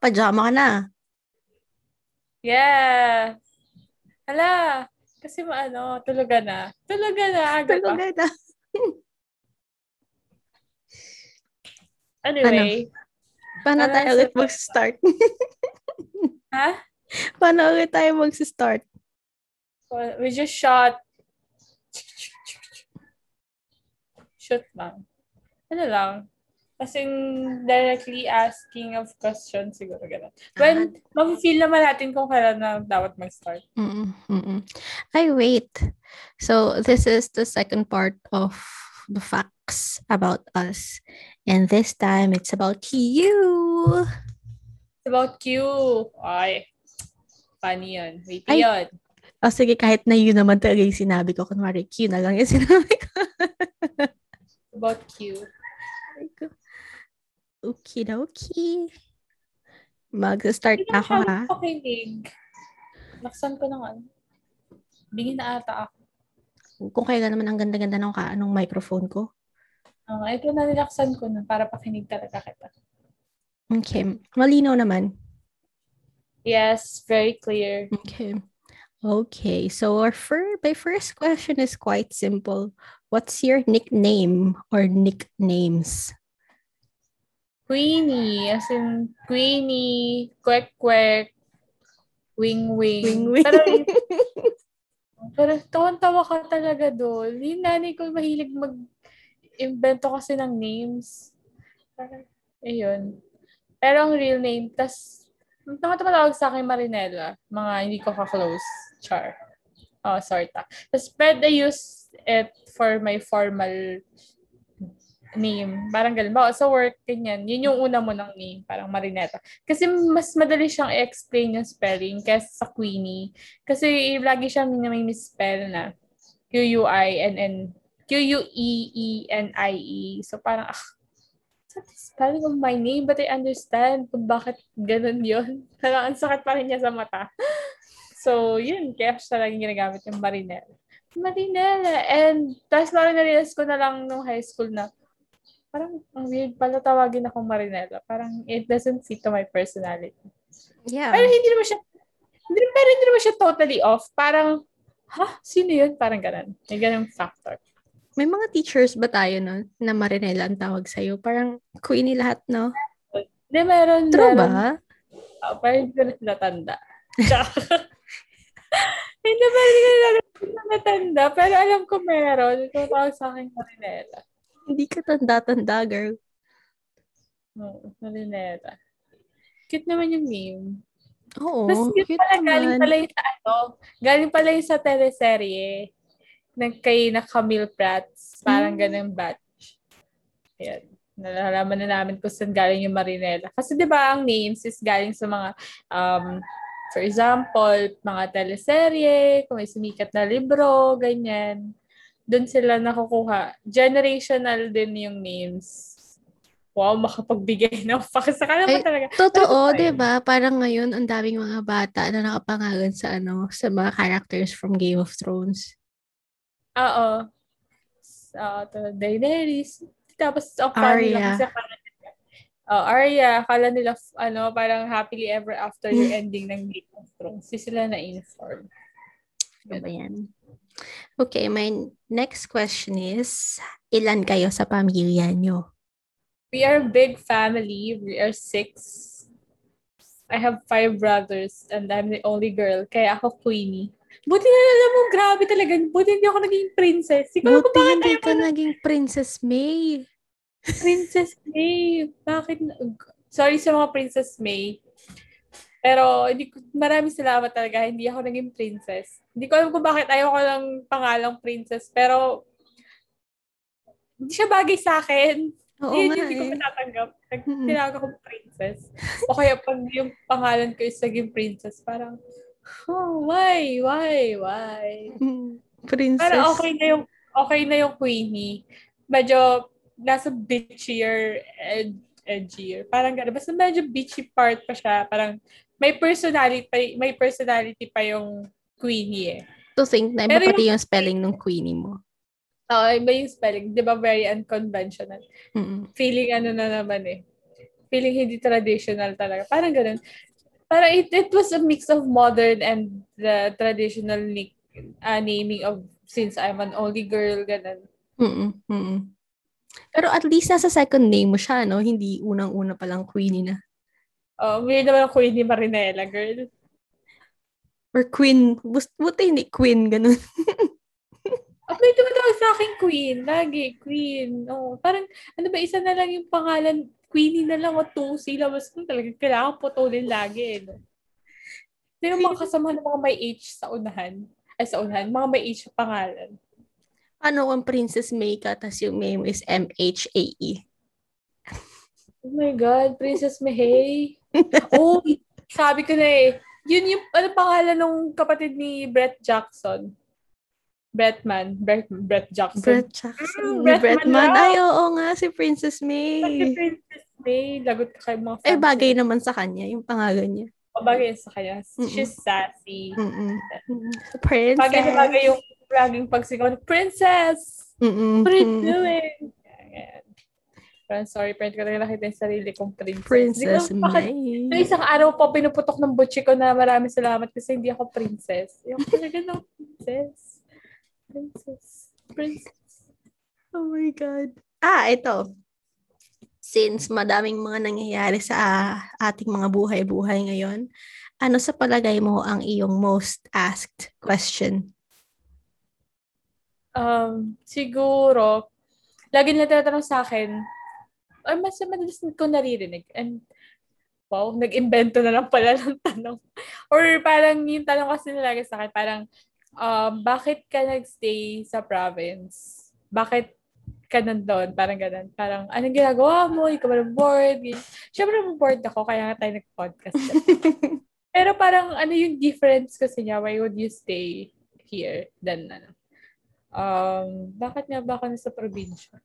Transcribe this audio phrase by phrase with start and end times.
[0.00, 0.68] Nakapajama ka na.
[2.40, 3.36] Yeah.
[4.24, 4.88] Hala.
[5.20, 6.72] Kasi maano, tulugan na.
[6.88, 7.60] Tulugan na.
[7.60, 7.92] Aga pa.
[7.92, 8.28] Tulugan na.
[12.20, 12.88] Anyway.
[13.64, 14.96] Paano Para tayo sa- ulit mag-start?
[16.50, 16.68] Ha?
[17.38, 18.82] Paano ulit tayo mag-start?
[19.88, 20.96] Well, we just shot.
[24.36, 25.04] Shoot lang.
[25.70, 26.12] Ano lang.
[26.80, 27.12] Kasing
[27.68, 30.32] directly asking of questions siguro ganun.
[30.56, 33.60] When, mag-feel naman natin kung kailan na dapat mag-start.
[33.76, 34.64] Mm-mm, mm-mm.
[35.12, 35.68] Ay, wait.
[36.40, 38.56] So, this is the second part of
[39.12, 41.04] the facts about us.
[41.44, 44.08] And this time, it's about you.
[45.04, 45.60] It's about Q.
[46.24, 46.64] Ay.
[47.60, 48.24] Funny yun.
[48.24, 48.64] Wait Ay.
[48.64, 48.88] yun.
[49.44, 51.44] O sige, kahit na yun naman talaga yung sinabi ko.
[51.44, 53.20] Kunwari, Q na lang yung sinabi ko.
[54.76, 55.44] About Q.
[57.64, 58.88] okay na okay.
[60.10, 61.40] Mag-start na ako, ha?
[61.46, 62.26] pakinig.
[63.22, 64.02] Naksan ko ng ano.
[65.14, 65.96] Bingin na ata ako.
[66.90, 69.30] Kung kaya naman ang ganda-ganda ng ka, anong microphone ko.
[70.10, 72.66] Uh, ito na nilaksan ko na para pakinig talaga kita.
[73.70, 74.18] Okay.
[74.34, 75.14] Malinaw naman.
[76.42, 77.86] Yes, very clear.
[78.02, 78.34] Okay.
[79.04, 79.68] Okay.
[79.70, 82.74] So our fir- my first question is quite simple.
[83.12, 86.10] What's your nickname or nicknames?
[87.70, 91.30] Queenie, as in Queenie, Kwek Kwek,
[92.34, 93.06] Wing Wing.
[93.06, 93.44] Wing wing.
[93.46, 93.58] Pero,
[95.38, 97.38] pero tawan-tawa ka talaga doon.
[97.38, 101.30] Yung nanay ko mahilig mag-invento kasi ng names.
[101.94, 102.26] Parang,
[102.66, 103.22] ayun.
[103.78, 105.30] Pero ang real name, tas,
[105.62, 108.66] mga tumatawag sa akin Marinela, mga hindi ko ka-close.
[108.98, 109.38] Char.
[110.02, 110.66] Oh, sorta.
[110.90, 114.02] Tapos, but I use it for my formal
[115.36, 115.90] name.
[115.94, 116.34] Parang ganun.
[116.34, 117.46] Bawa sa work, ganyan.
[117.46, 118.60] Yun yung una mo ng name.
[118.66, 119.38] Parang Marineta.
[119.66, 123.30] Kasi mas madali siyang i-explain yung spelling kaysa sa Queenie.
[123.62, 125.92] Kasi lagi siyang may misspell na.
[126.50, 127.74] Q-U-I-N-N.
[128.10, 130.02] Q-U-E-E-N-I-E.
[130.26, 130.84] So parang, ah,
[131.74, 133.06] the spelling of my name?
[133.06, 135.64] But I understand kung bakit ganun yun.
[135.80, 137.30] Parang ang sakit pa rin niya sa mata.
[138.20, 138.92] So, yun.
[138.92, 140.68] Kaya siya talagang ginagamit yung Marinela.
[141.16, 142.04] Marinela.
[142.04, 144.92] And, tapos parang narealize ko na lang nung high school na,
[145.70, 148.02] parang ang weird pala tawagin akong Marinela.
[148.04, 150.14] Parang it doesn't fit to my personality.
[150.84, 151.14] Yeah.
[151.14, 151.78] Pero hindi naman siya,
[152.50, 154.04] hindi, pero hindi naman siya totally off.
[154.12, 154.66] Parang,
[155.14, 155.38] ha?
[155.40, 155.94] Sino yun?
[155.94, 156.58] Parang ganun.
[156.66, 157.56] May ganun factor.
[158.18, 159.62] May mga teachers ba tayo, no?
[159.78, 161.16] Na Marinela ang tawag sa'yo?
[161.22, 162.74] Parang Queenie lahat, no?
[163.14, 164.10] Hindi, meron.
[164.10, 164.38] True meron.
[164.38, 164.66] ba?
[165.46, 166.76] Oh, parang hindi ko na sila tanda.
[167.16, 167.86] Tsaka-
[169.20, 169.80] Hindi ba hindi
[170.32, 171.24] ko na natanda?
[171.36, 172.56] Pero alam ko meron.
[172.64, 174.24] Ito tawag sa akin Marinela.
[174.70, 176.14] Hindi ka tanda-tanda, girl.
[177.58, 178.78] Oo, Marinela.
[179.66, 180.64] Cute naman yung name.
[181.38, 182.82] Oo, Tapos yun cute pala, galing naman.
[182.82, 183.54] pala yung sa ano,
[183.98, 185.90] galing pala yung sa teleserye
[186.54, 188.38] ng kay na Camille Prats.
[188.42, 188.80] Parang Mm.
[188.80, 189.42] ganun batch.
[190.58, 190.82] Ayan.
[191.14, 193.50] Nalalaman na namin kung saan galing yung Marinela.
[193.52, 195.48] Kasi di ba ang names is galing sa mga,
[195.90, 196.40] um,
[196.90, 201.74] for example, mga teleserye, kung may sumikat na libro, ganyan.
[202.30, 203.58] Doon sila nakukuha.
[203.66, 205.98] Generational din yung names.
[206.70, 208.38] Wow, makapagbigay ng facts.
[208.38, 209.10] Akala mo Ay, talaga.
[209.18, 210.22] Totoo, di ba?
[210.22, 215.02] Parang ngayon, ang daming mga bata na nakapangalan sa ano, sa mga characters from Game
[215.02, 215.74] of Thrones.
[216.78, 217.26] Oo.
[218.30, 218.62] Uh,
[218.94, 219.82] Daenerys.
[220.14, 221.34] Tapos, nila Arya.
[221.34, 222.10] kasi nila,
[222.70, 227.50] oh, Arya, akala nila, ano, parang happily ever after yung ending ng Game of Thrones.
[227.50, 228.70] Hindi sila na-inform.
[229.66, 230.30] Ano ba yan?
[231.20, 233.60] Okay, my next question is,
[233.92, 235.70] ilan kayo sa pamilya nyo?
[236.50, 238.00] We are a big family.
[238.02, 239.08] We are six.
[240.30, 242.86] I have five brothers and I'm the only girl.
[242.86, 243.90] Kaya ako Queenie.
[244.26, 245.72] Buti na alam mo, grabe talaga.
[245.90, 247.26] Buti hindi ako naging princess.
[247.34, 250.02] Ikaw Buti hindi ka naging Princess May.
[250.62, 252.06] Princess May.
[252.26, 252.58] Bakit?
[252.62, 252.78] na-
[253.30, 254.82] Sorry sa mga Princess May.
[255.80, 257.88] Pero hindi ko, maraming salamat talaga.
[257.88, 259.24] Hindi ako naging princess.
[259.32, 261.88] Hindi ko alam kung bakit ayaw ko ng pangalang princess.
[261.88, 262.44] Pero
[264.20, 265.48] hindi siya bagay sa akin.
[265.80, 266.52] Oo Yun, nga hindi ko eh.
[266.52, 267.10] matatanggap.
[267.32, 267.66] Nag- Mm-mm.
[267.72, 268.78] Tinawag akong princess.
[269.24, 272.20] O kaya pag yung pangalan ko is naging princess, parang,
[272.84, 273.80] oh, why?
[273.80, 274.36] Why?
[274.36, 274.88] Why?
[275.88, 276.20] Princess.
[276.20, 277.02] Pero okay na yung
[277.32, 278.68] okay na yung Queenie.
[279.08, 279.64] Medyo
[279.96, 281.96] nasa bitchier ed,
[282.28, 282.84] edgier.
[282.92, 283.32] Parang gano'n.
[283.32, 285.08] Basta medyo bitchy part pa siya.
[285.08, 285.40] Parang
[285.80, 288.46] may personality may personality pa yung
[288.76, 289.42] Queenie eh.
[289.76, 292.00] To think na iba pati yung spelling ng Queenie mo.
[292.70, 293.74] Oo, iba yung spelling.
[293.74, 295.20] Di ba very unconventional?
[295.56, 295.90] Mm-mm.
[295.96, 297.20] Feeling ano na naman eh.
[297.90, 299.44] feeling hindi traditional talaga.
[299.50, 299.98] Parang ganun.
[300.70, 304.54] Parang it, it was a mix of modern and the traditional nick,
[305.02, 307.82] uh, naming of since I'm an only girl, ganun.
[308.14, 308.98] Mm-mm, mm-mm.
[309.90, 311.82] Pero at least nasa second name mo siya, no?
[311.82, 313.58] Hindi unang-una pa lang Queenie na.
[314.40, 316.48] Oh, weird naman ang Queenie Marinela, girl.
[317.92, 318.56] Or Queen.
[318.96, 320.16] Buti hindi Queen, ganun.
[321.68, 323.16] Apply naman daw sa akin Queen.
[323.28, 324.48] Lagi, Queen.
[324.48, 325.04] Oh, parang,
[325.36, 329.12] ano ba, isa na lang yung pangalan, Queenie na lang o two syllables kung talaga
[329.20, 330.42] kailangan putulin lagi.
[330.56, 330.80] Eh, no?
[332.00, 334.24] Yung mga kasama ng mga may H sa unahan.
[334.56, 335.12] Ay, sa unahan.
[335.12, 336.32] Mga may H sa pangalan.
[337.20, 340.64] Ano kung Princess May ka, tas yung name is M-H-A-E?
[342.24, 344.19] Oh my God, Princess May.
[344.76, 345.02] Oh,
[345.50, 346.28] sabi ko na eh.
[346.68, 349.90] Yun yung, ano pangalan ng kapatid ni Brett Jackson?
[350.90, 351.54] Bretman.
[351.54, 352.62] Brett, Brett Jackson.
[352.62, 353.42] Brett Jackson.
[353.42, 354.30] Mm, Brett Bretman.
[354.34, 356.20] Ay, oo nga, si Princess May.
[356.20, 357.62] Si Princess May.
[357.62, 360.48] Lagot ka kay mga Eh, bagay naman sa kanya, yung pangalan niya.
[360.74, 361.62] O, bagay sa kanya.
[361.62, 361.90] Mm-mm.
[361.90, 362.94] She's sassy.
[362.94, 363.38] Mm-mm.
[364.22, 364.62] Princess.
[364.62, 365.40] Bagay na bagay yung
[365.70, 367.70] laging pagsigaw Princess!
[367.78, 368.26] Mm-mm.
[368.26, 369.16] What are you doing?
[369.46, 369.99] Ayan.
[370.90, 373.06] Pero sorry, friend ko na nakita yung sarili kong princess.
[373.06, 374.50] Princess May.
[374.50, 378.58] Na isang araw po, pinuputok ng butchi ko na maraming salamat kasi hindi ako princess.
[378.66, 380.42] Yung talaga ng princess.
[381.06, 381.94] Princess.
[382.10, 382.90] Princess.
[383.54, 384.34] Oh my God.
[384.58, 385.30] Ah, ito.
[386.42, 390.66] Since madaming mga nangyayari sa uh, ating mga buhay-buhay ngayon,
[391.22, 394.74] ano sa palagay mo ang iyong most asked question?
[396.74, 398.50] Um, siguro,
[399.14, 400.58] lagi nila tinatanong sa akin,
[401.30, 403.22] or mas madalas ko naririnig, and
[404.10, 406.18] wow, nag-invento na lang pala ng tanong.
[406.74, 409.00] Or parang yung tanong kasi nilagay sa akin, parang,
[409.54, 412.68] um, bakit ka nagstay sa province?
[412.90, 413.30] Bakit
[413.86, 414.50] ka nandun?
[414.58, 415.14] Parang ganun.
[415.14, 416.50] Parang, anong ginagawa mo?
[416.50, 417.42] Ikaw ba bored?
[417.94, 420.02] Siyempre, bored ako, kaya nga tayo nag-podcast.
[421.14, 423.22] Pero parang, ano yung difference kasi niya?
[423.22, 424.34] Why would you stay
[424.66, 425.70] here than, ano?
[426.50, 428.98] Um, bakit nga ba ako nasa probinsya?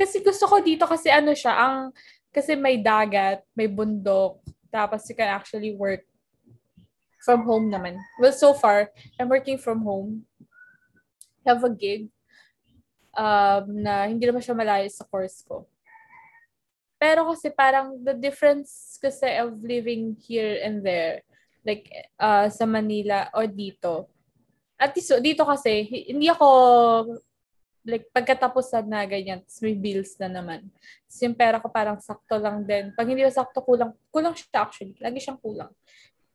[0.00, 1.92] Kasi gusto ko dito kasi ano siya, ang,
[2.32, 4.40] kasi may dagat, may bundok,
[4.72, 6.08] tapos you can actually work
[7.20, 8.00] from home naman.
[8.16, 8.88] Well, so far,
[9.20, 10.24] I'm working from home.
[11.44, 12.08] have a gig
[13.16, 15.66] um, na hindi naman siya malayo sa course ko.
[17.00, 21.24] Pero kasi parang the difference kasi of living here and there,
[21.64, 21.88] like
[22.20, 24.12] uh, sa Manila or dito,
[24.76, 26.48] at least dito kasi, hindi ako
[27.84, 30.68] like pagkatapos na ganyan, may bills na naman.
[31.08, 32.92] Tapos yung pera ko parang sakto lang din.
[32.92, 34.96] Pag hindi na sakto, kulang, kulang siya actually.
[35.00, 35.72] Lagi siyang kulang.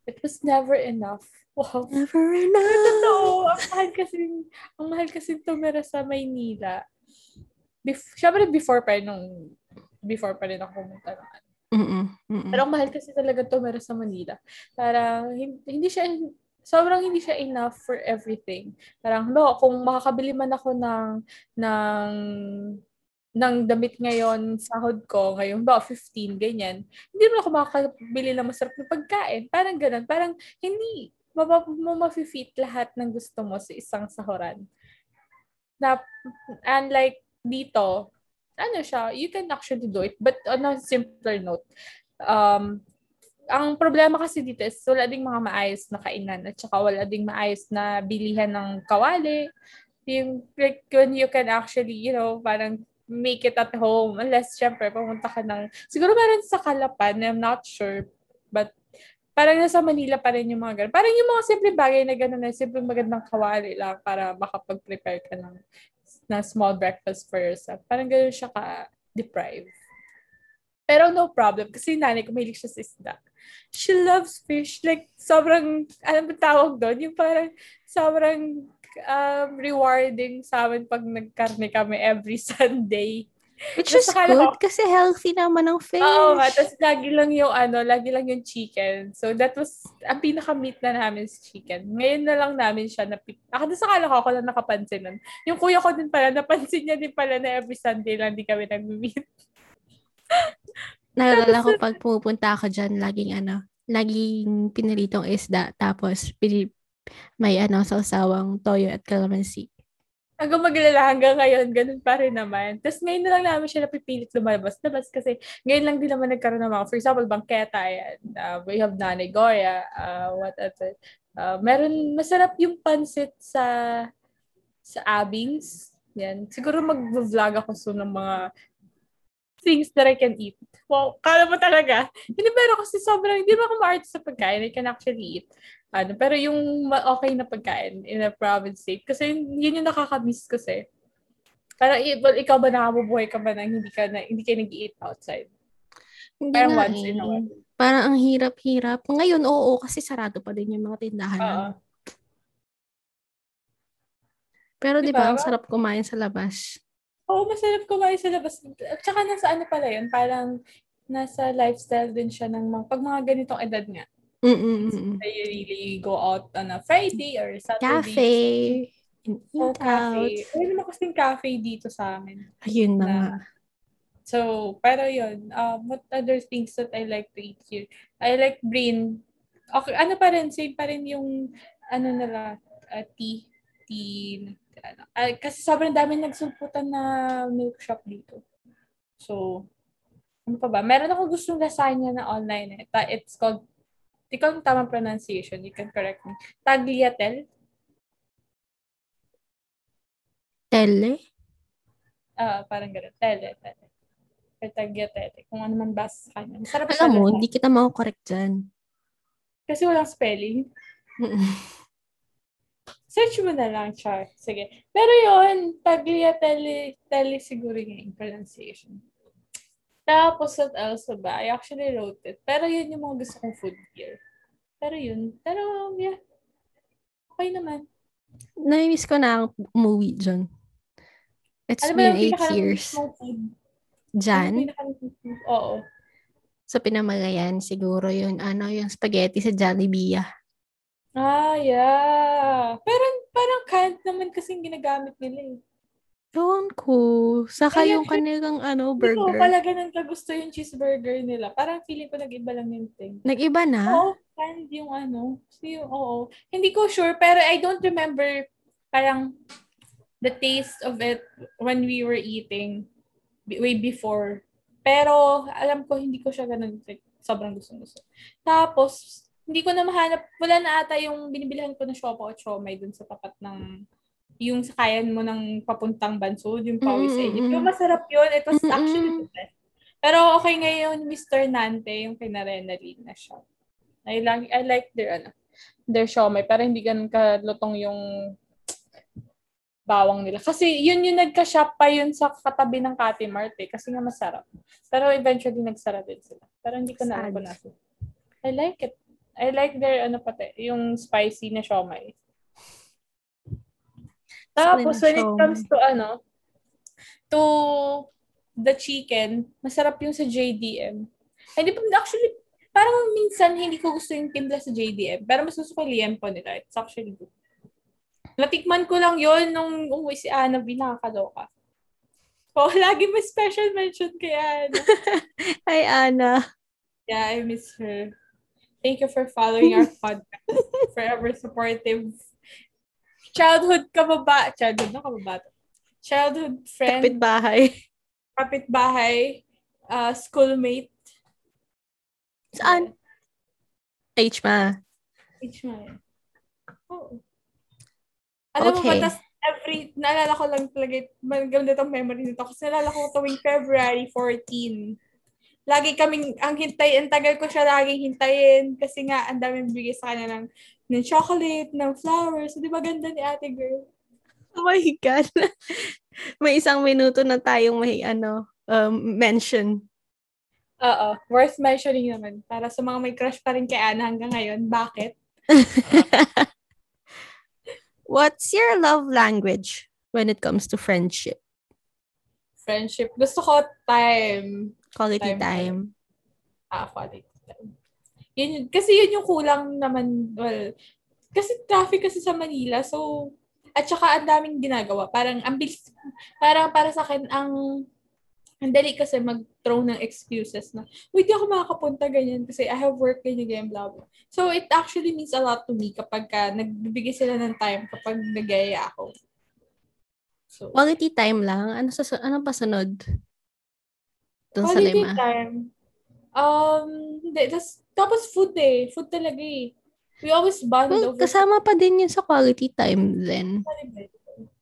[0.06, 1.26] It was never enough.
[1.56, 1.88] Wow.
[1.88, 2.84] Never enough.
[2.84, 3.48] Totoo.
[3.48, 4.18] Ang mahal kasi,
[4.76, 6.84] ang mahal kasi tumira sa Maynila.
[7.82, 9.56] Bef- Siyempre before pa nung,
[10.04, 11.46] before pa rin ako pumunta ng
[11.76, 12.04] Mm-mm.
[12.32, 12.52] Mm-mm.
[12.54, 14.38] Pero ang mahal kasi talaga tumira sa Manila.
[14.78, 15.34] Parang
[15.66, 16.08] hindi siya
[16.66, 18.74] sobrang hindi siya enough for everything.
[19.06, 21.22] Parang no, kung makakabili man ako ng
[21.62, 22.12] ng
[23.36, 28.72] ng damit ngayon, sahod ko, ngayon ba, 15, ganyan, hindi naman ako makakabili ng masarap
[28.80, 29.52] na pagkain.
[29.52, 30.08] Parang ganun.
[30.08, 30.32] Parang
[30.64, 34.64] hindi mo mafe-fit lahat ng gusto mo sa isang sahuran.
[35.76, 36.00] Na,
[36.64, 38.16] unlike dito,
[38.56, 40.16] ano siya, you can actually do it.
[40.16, 41.68] But on a simpler note,
[42.24, 42.80] um,
[43.50, 47.26] ang problema kasi dito is wala ding mga maayos na kainan at saka wala ding
[47.26, 49.50] maayos na bilihan ng kawali.
[50.06, 54.22] Yung, like, when you can actually, you know, parang make it at home.
[54.22, 58.06] Unless, syempre, pumunta ka ng, siguro meron sa Kalapan, I'm not sure,
[58.54, 58.74] but
[59.36, 60.94] parang nasa Manila pa rin yung mga ganun.
[60.96, 65.36] Parang yung mga simple bagay na gano'n na simple magandang kawali lang para makapag-prepare ka
[65.36, 65.56] ng,
[66.32, 67.84] ng small breakfast for yourself.
[67.86, 69.70] Parang gano'n siya ka-deprive.
[70.86, 73.14] Pero no problem kasi nanay ko mahilig siya sa isda.
[73.74, 74.82] She loves fish.
[74.86, 77.10] Like, sobrang, ano ba tawag doon?
[77.10, 77.50] Yung parang,
[77.86, 78.70] sobrang
[79.04, 83.28] um, rewarding sa amin pag nagkarne kami every Sunday.
[83.80, 86.04] Which is good ko, kasi healthy naman ang fish.
[86.04, 86.52] Oo nga.
[86.52, 89.16] Tapos lagi lang yung ano, lagi lang yung chicken.
[89.16, 91.88] So that was, ang pinaka-meat na namin is chicken.
[91.88, 93.40] Ngayon na lang namin siya napit.
[93.48, 95.18] Ako din sa kala ko, ako lang nakapansin nun.
[95.48, 98.68] Yung kuya ko din pala, napansin niya din pala na every Sunday lang di kami
[98.68, 99.24] nag-meet.
[101.16, 105.72] Naalala ko pag pumupunta ako dyan, laging ano, laging pinaritong isda.
[105.80, 106.76] Tapos, pinip,
[107.40, 109.72] may ano, sawsawang toyo at calamansi.
[110.36, 112.76] Hanggang maglala hanggang ngayon, ganun pa rin naman.
[112.84, 114.76] Tapos ngayon na lang namin siya napipilit lumabas.
[114.84, 118.20] Labas kasi ngayon lang din naman nagkaroon ng mga, for example, bangketa, ayan.
[118.36, 120.92] Uh, we have Nanay Goya, uh, what other.
[121.40, 123.64] Uh, meron, masarap yung pansit sa
[124.84, 125.96] sa Abings.
[126.20, 126.52] Yan.
[126.52, 128.36] Siguro mag-vlog ako soon ng mga
[129.66, 130.54] things that I can eat.
[130.86, 132.06] Wow, kala mo talaga.
[132.30, 135.50] Hindi, pero kasi sobrang, hindi ba ako ma-art sa pagkain, I can actually eat.
[135.90, 140.86] Ano, pero yung okay na pagkain in a province state, kasi yun yung nakaka-miss kasi.
[141.82, 145.50] Parang, well, ikaw ba nakabubuhay ka ba na hindi ka, na, hindi ka nag-eat outside?
[146.38, 147.10] Hindi Parang once eh.
[147.10, 147.50] in a while.
[147.76, 149.02] Parang ang hirap-hirap.
[149.10, 151.42] Ngayon, oo, kasi sarado pa din yung mga tindahan.
[151.42, 151.74] Namin.
[154.80, 155.26] Pero di Diba?
[155.26, 156.78] ba, ang sarap kumain sa labas.
[157.26, 158.62] Oo, masarap kumain sa labas.
[158.86, 160.62] At saka nasa ano pala yun, parang
[161.06, 164.06] nasa lifestyle din siya ng mga, pag mga ganitong edad nga.
[164.46, 165.18] Mm-mm-mm.
[165.18, 167.82] You really go out on a Friday or Saturday.
[167.82, 168.30] Cafe.
[169.26, 170.22] and Oh, Eat cafe.
[170.22, 170.54] out.
[170.54, 172.46] May naman kasing cafe dito sa amin.
[172.62, 173.10] Ayun na nga.
[173.10, 173.42] Na,
[174.22, 174.38] so,
[174.86, 177.90] pero yun, um, what other things that I like to eat here?
[178.22, 179.26] I like brain.
[179.74, 181.50] Okay, ano pa rin, same pa rin yung,
[181.90, 182.62] ano nila,
[182.94, 183.50] uh, tea,
[183.90, 184.54] tea,
[184.94, 185.04] ano.
[185.16, 187.02] Ay, kasi sobrang dami nagsulputan na
[187.50, 188.46] milk shop dito.
[189.18, 189.66] So,
[190.46, 190.86] ano pa ba?
[190.86, 192.84] Meron ako gustong lasagna na online eh.
[192.94, 193.66] Ta- It's called,
[194.30, 196.38] di ko tamang pronunciation, you can correct me.
[196.62, 197.50] Tagliatelle.
[200.70, 201.18] Tele?
[202.36, 203.16] Ah, parang gano'n.
[203.16, 203.86] Tele, tele.
[204.60, 205.48] Or tagliatelle.
[205.48, 206.62] Kung ano man basa sa kanya.
[206.62, 208.68] Masarap Alam mo, hindi kita mako-correct dyan.
[209.66, 210.70] Kasi walang spelling.
[213.16, 214.28] Search mo na lang, Char.
[214.36, 214.68] Sige.
[214.92, 219.00] Pero yun, tagliatelle, tele siguro yung pronunciation.
[220.04, 221.40] Tapos, what else ba?
[221.40, 222.44] I actually wrote it.
[222.44, 224.20] Pero yun yung mga gusto kong food here.
[224.84, 225.32] Pero yun.
[225.48, 226.20] Pero, yeah.
[227.32, 227.88] Okay naman.
[228.60, 230.52] Namimiss ko na ang umuwi dyan.
[231.72, 232.92] It's ba been eight years.
[232.92, 233.56] food?
[234.16, 234.72] Dyan,
[235.52, 235.84] Oo.
[236.64, 240.16] sa Pinamagayan, siguro yun, ano, yung spaghetti sa Jollibee.
[240.16, 240.32] Ah,
[241.60, 242.76] yeah.
[242.84, 245.60] Pero parang canned naman kasing ginagamit nila eh.
[246.36, 246.98] Ewan ko.
[247.48, 249.40] Saka Kaya yung kanilang, ano, Hindi ko burger.
[249.40, 251.56] pala ganun kagusto yung cheeseburger nila.
[251.56, 253.24] Parang feeling ko nag-iba lang yung thing.
[253.24, 253.84] Nag-iba na?
[253.96, 255.40] Oo, canned yung ano.
[255.48, 256.28] Kasi yung, oo.
[256.52, 258.44] Hindi ko sure, pero I don't remember
[258.92, 259.32] parang
[260.20, 261.24] the taste of it
[261.56, 262.84] when we were eating
[263.48, 264.44] way before.
[264.84, 266.84] Pero alam ko, hindi ko siya ganun.
[266.84, 268.04] Like, sobrang gusto gusto.
[268.44, 272.82] Tapos, hindi ko na mahanap, wala na ata yung binibilihan ko na siopa o siomay
[272.82, 273.86] dun sa tapat ng
[274.42, 277.40] yung sakayan mo ng papuntang bansod, yung pawis sa inyo.
[277.40, 277.54] Mm-mm-mm.
[277.56, 278.30] Yung masarap yun.
[278.36, 279.56] It was actually the best.
[280.04, 281.48] Pero okay ngayon, Mr.
[281.48, 283.40] Nante, yung kinarenalin na siya.
[284.06, 285.30] I like, I like their, ano,
[285.88, 286.44] their siomay.
[286.44, 288.00] Pero hindi ganun kalutong yung
[289.88, 290.42] bawang nila.
[290.42, 294.44] Kasi yun yung nagka-shop pa yun sa katabi ng Kati Mart eh, kasi nga masarap.
[294.92, 296.44] Pero eventually nagsara din sila.
[296.60, 297.36] Pero hindi ko na alam Sad.
[297.38, 297.70] kung nasa.
[298.46, 298.98] I like it.
[299.36, 302.16] I like their ano pati, yung spicy na siomay.
[304.56, 306.24] Tapos when it comes to ano,
[307.28, 307.44] to
[308.56, 311.04] the chicken, masarap yung sa JDM.
[311.60, 312.40] Hindi pa actually
[312.72, 316.60] parang minsan hindi ko gusto yung timpla sa JDM, pero mas gusto ko liempo nila.
[316.60, 317.32] It's actually good.
[318.36, 321.48] Natikman ko lang yon nung umuwi si Ana, binakaloka.
[322.56, 324.80] Oh, lagi may special mention kay Ana.
[325.68, 326.32] Ay, Ana.
[327.08, 328.16] Yeah, I miss her.
[328.86, 330.62] Thank you for following our podcast.
[330.94, 332.14] Forever supportive.
[333.34, 334.54] Childhood kababa.
[334.54, 335.42] Childhood na kababa.
[336.06, 337.02] Childhood friend.
[337.02, 337.74] Kapit-bahay.
[338.38, 339.42] Kapitbahay.
[339.90, 340.94] Uh, schoolmate.
[342.54, 342.94] Saan?
[344.14, 344.78] H ma.
[345.42, 345.98] Mo yan.
[346.94, 347.18] Oo.
[348.54, 349.02] Alam mo ba, Okay.
[349.02, 354.08] tas every, naalala ko lang talaga, maganda itong memory nito kasi naalala ko tuwing February
[354.14, 354.94] 14.
[355.66, 359.98] Lagi kaming, ang hintay, ang tagal ko siya laging hintayin kasi nga, ang daming bigay
[359.98, 360.46] sa kanya ng,
[360.94, 362.54] ng chocolate, ng flowers.
[362.54, 363.90] So, di ba ganda ni ate girl?
[364.54, 365.26] Oh my God.
[366.44, 369.82] may isang minuto na tayong may ano, um, mention.
[370.86, 371.10] Oo.
[371.34, 372.46] Worth mentioning naman.
[372.46, 374.70] Para sa mga may crush pa rin kay Ana hanggang ngayon.
[374.70, 375.18] Bakit?
[378.06, 381.42] What's your love language when it comes to friendship?
[382.62, 383.10] Friendship.
[383.18, 384.78] Gusto ko time.
[384.96, 385.40] Quality Time.
[385.44, 385.78] time.
[386.72, 387.76] Ah, quality time.
[388.36, 388.72] Yun.
[388.72, 390.72] Kasi yun yung kulang naman, well,
[391.36, 393.32] kasi traffic kasi sa Manila, so,
[393.76, 395.12] at saka ang daming ginagawa.
[395.12, 395.92] Parang, ang bilis,
[396.40, 397.84] parang para sa akin, ang,
[398.64, 402.96] ang dali kasi mag-throw ng excuses na, uy, di ako makakapunta ganyan kasi I have
[402.96, 404.08] work, ganyan, ganyan, blah, blah.
[404.32, 408.16] So, it actually means a lot to me kapag ka, nagbibigay sila ng time kapag
[408.32, 409.12] nagaya ako.
[410.48, 411.68] So, Quality time lang.
[411.76, 412.96] Ano sa ano pa sunod?
[414.56, 415.14] Doon sa Quality lima.
[415.14, 415.54] time.
[416.32, 416.88] Um,
[417.20, 417.42] hindi.
[417.52, 418.88] Tas, tapos food eh.
[418.96, 419.76] Food talaga eh.
[420.24, 423.68] We always bond Well, over kasama pa din yun sa quality time then.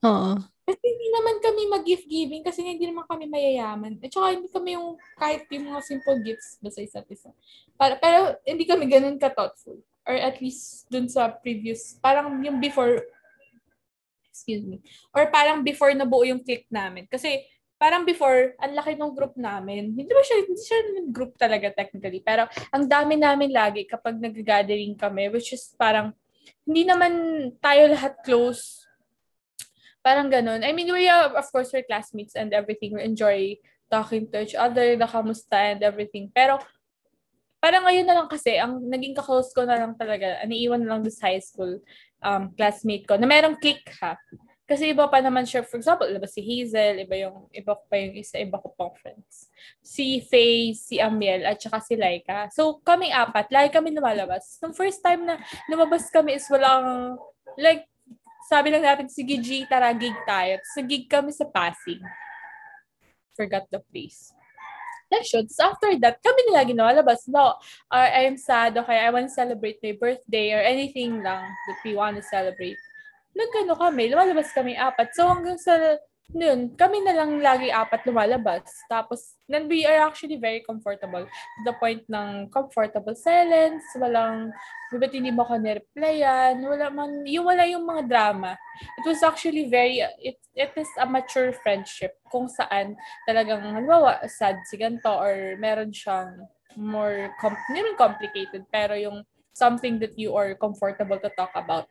[0.02, 0.34] Oo.
[0.64, 4.02] Kasi hindi naman kami mag-gift giving kasi hindi naman kami mayayaman.
[4.02, 7.30] At saka hindi kami yung kahit yung mga simple gifts ba sa isa't isa.
[7.78, 9.78] Para, pero hindi kami ganun ka-thoughtful.
[10.10, 13.04] Or at least dun sa previous, parang yung before,
[14.32, 14.82] excuse me,
[15.14, 17.06] or parang before nabuo yung click namin.
[17.12, 17.44] Kasi
[17.78, 19.92] parang before, ang laki ng group namin.
[19.92, 22.24] Hindi ba siya, hindi siya naman group talaga technically.
[22.24, 26.16] Pero ang dami namin lagi kapag nag-gathering kami, which is parang,
[26.64, 27.14] hindi naman
[27.60, 28.88] tayo lahat close.
[30.04, 30.64] Parang ganun.
[30.64, 32.96] I mean, we are, of course, we're classmates and everything.
[32.96, 33.60] We enjoy
[33.92, 36.28] talking to each other, na kamusta and everything.
[36.32, 36.60] Pero,
[37.64, 41.02] parang ngayon na lang kasi, ang naging ka-close ko na lang talaga, aniiwan na lang
[41.04, 41.80] this high school
[42.20, 44.20] um, classmate ko, na merong click ha.
[44.74, 48.18] Kasi iba pa naman siya, for example, iba si Hazel, iba yung, iba pa yung
[48.18, 49.46] isa, iba ko pang friends.
[49.86, 52.50] Si Faye, si Amiel, at saka si Laika.
[52.50, 54.58] So, kami apat, lagi kami lumalabas.
[54.66, 55.38] Nung first time na
[55.70, 57.22] lumabas kami is walang,
[57.54, 57.86] like,
[58.50, 60.58] sabi lang natin, sige G, tara, gig tayo.
[60.74, 62.02] So, gig kami sa Pasig.
[63.38, 64.34] Forgot the place.
[65.06, 65.46] Session.
[65.54, 67.30] So, after that, kami na lagi lumalabas.
[67.30, 67.62] No,
[67.94, 71.94] or I'm sad, okay, I want to celebrate my birthday or anything lang that we
[71.94, 72.82] want to celebrate
[73.34, 75.14] nagkano kami, lumalabas kami apat.
[75.18, 75.98] So hanggang sa
[76.34, 78.66] noon, kami na lang lagi apat lumalabas.
[78.90, 81.26] Tapos, then we are actually very comfortable.
[81.26, 84.50] To the point ng comfortable silence, walang,
[84.94, 88.58] ba't hindi mo ka nireplyan, wala man, yung wala yung mga drama.
[89.02, 92.98] It was actually very, it, it is a mature friendship kung saan
[93.30, 96.46] talagang, halimbawa, sad si ganito or meron siyang
[96.78, 99.22] more, com- hindi complicated, pero yung
[99.54, 101.86] something that you are comfortable to talk about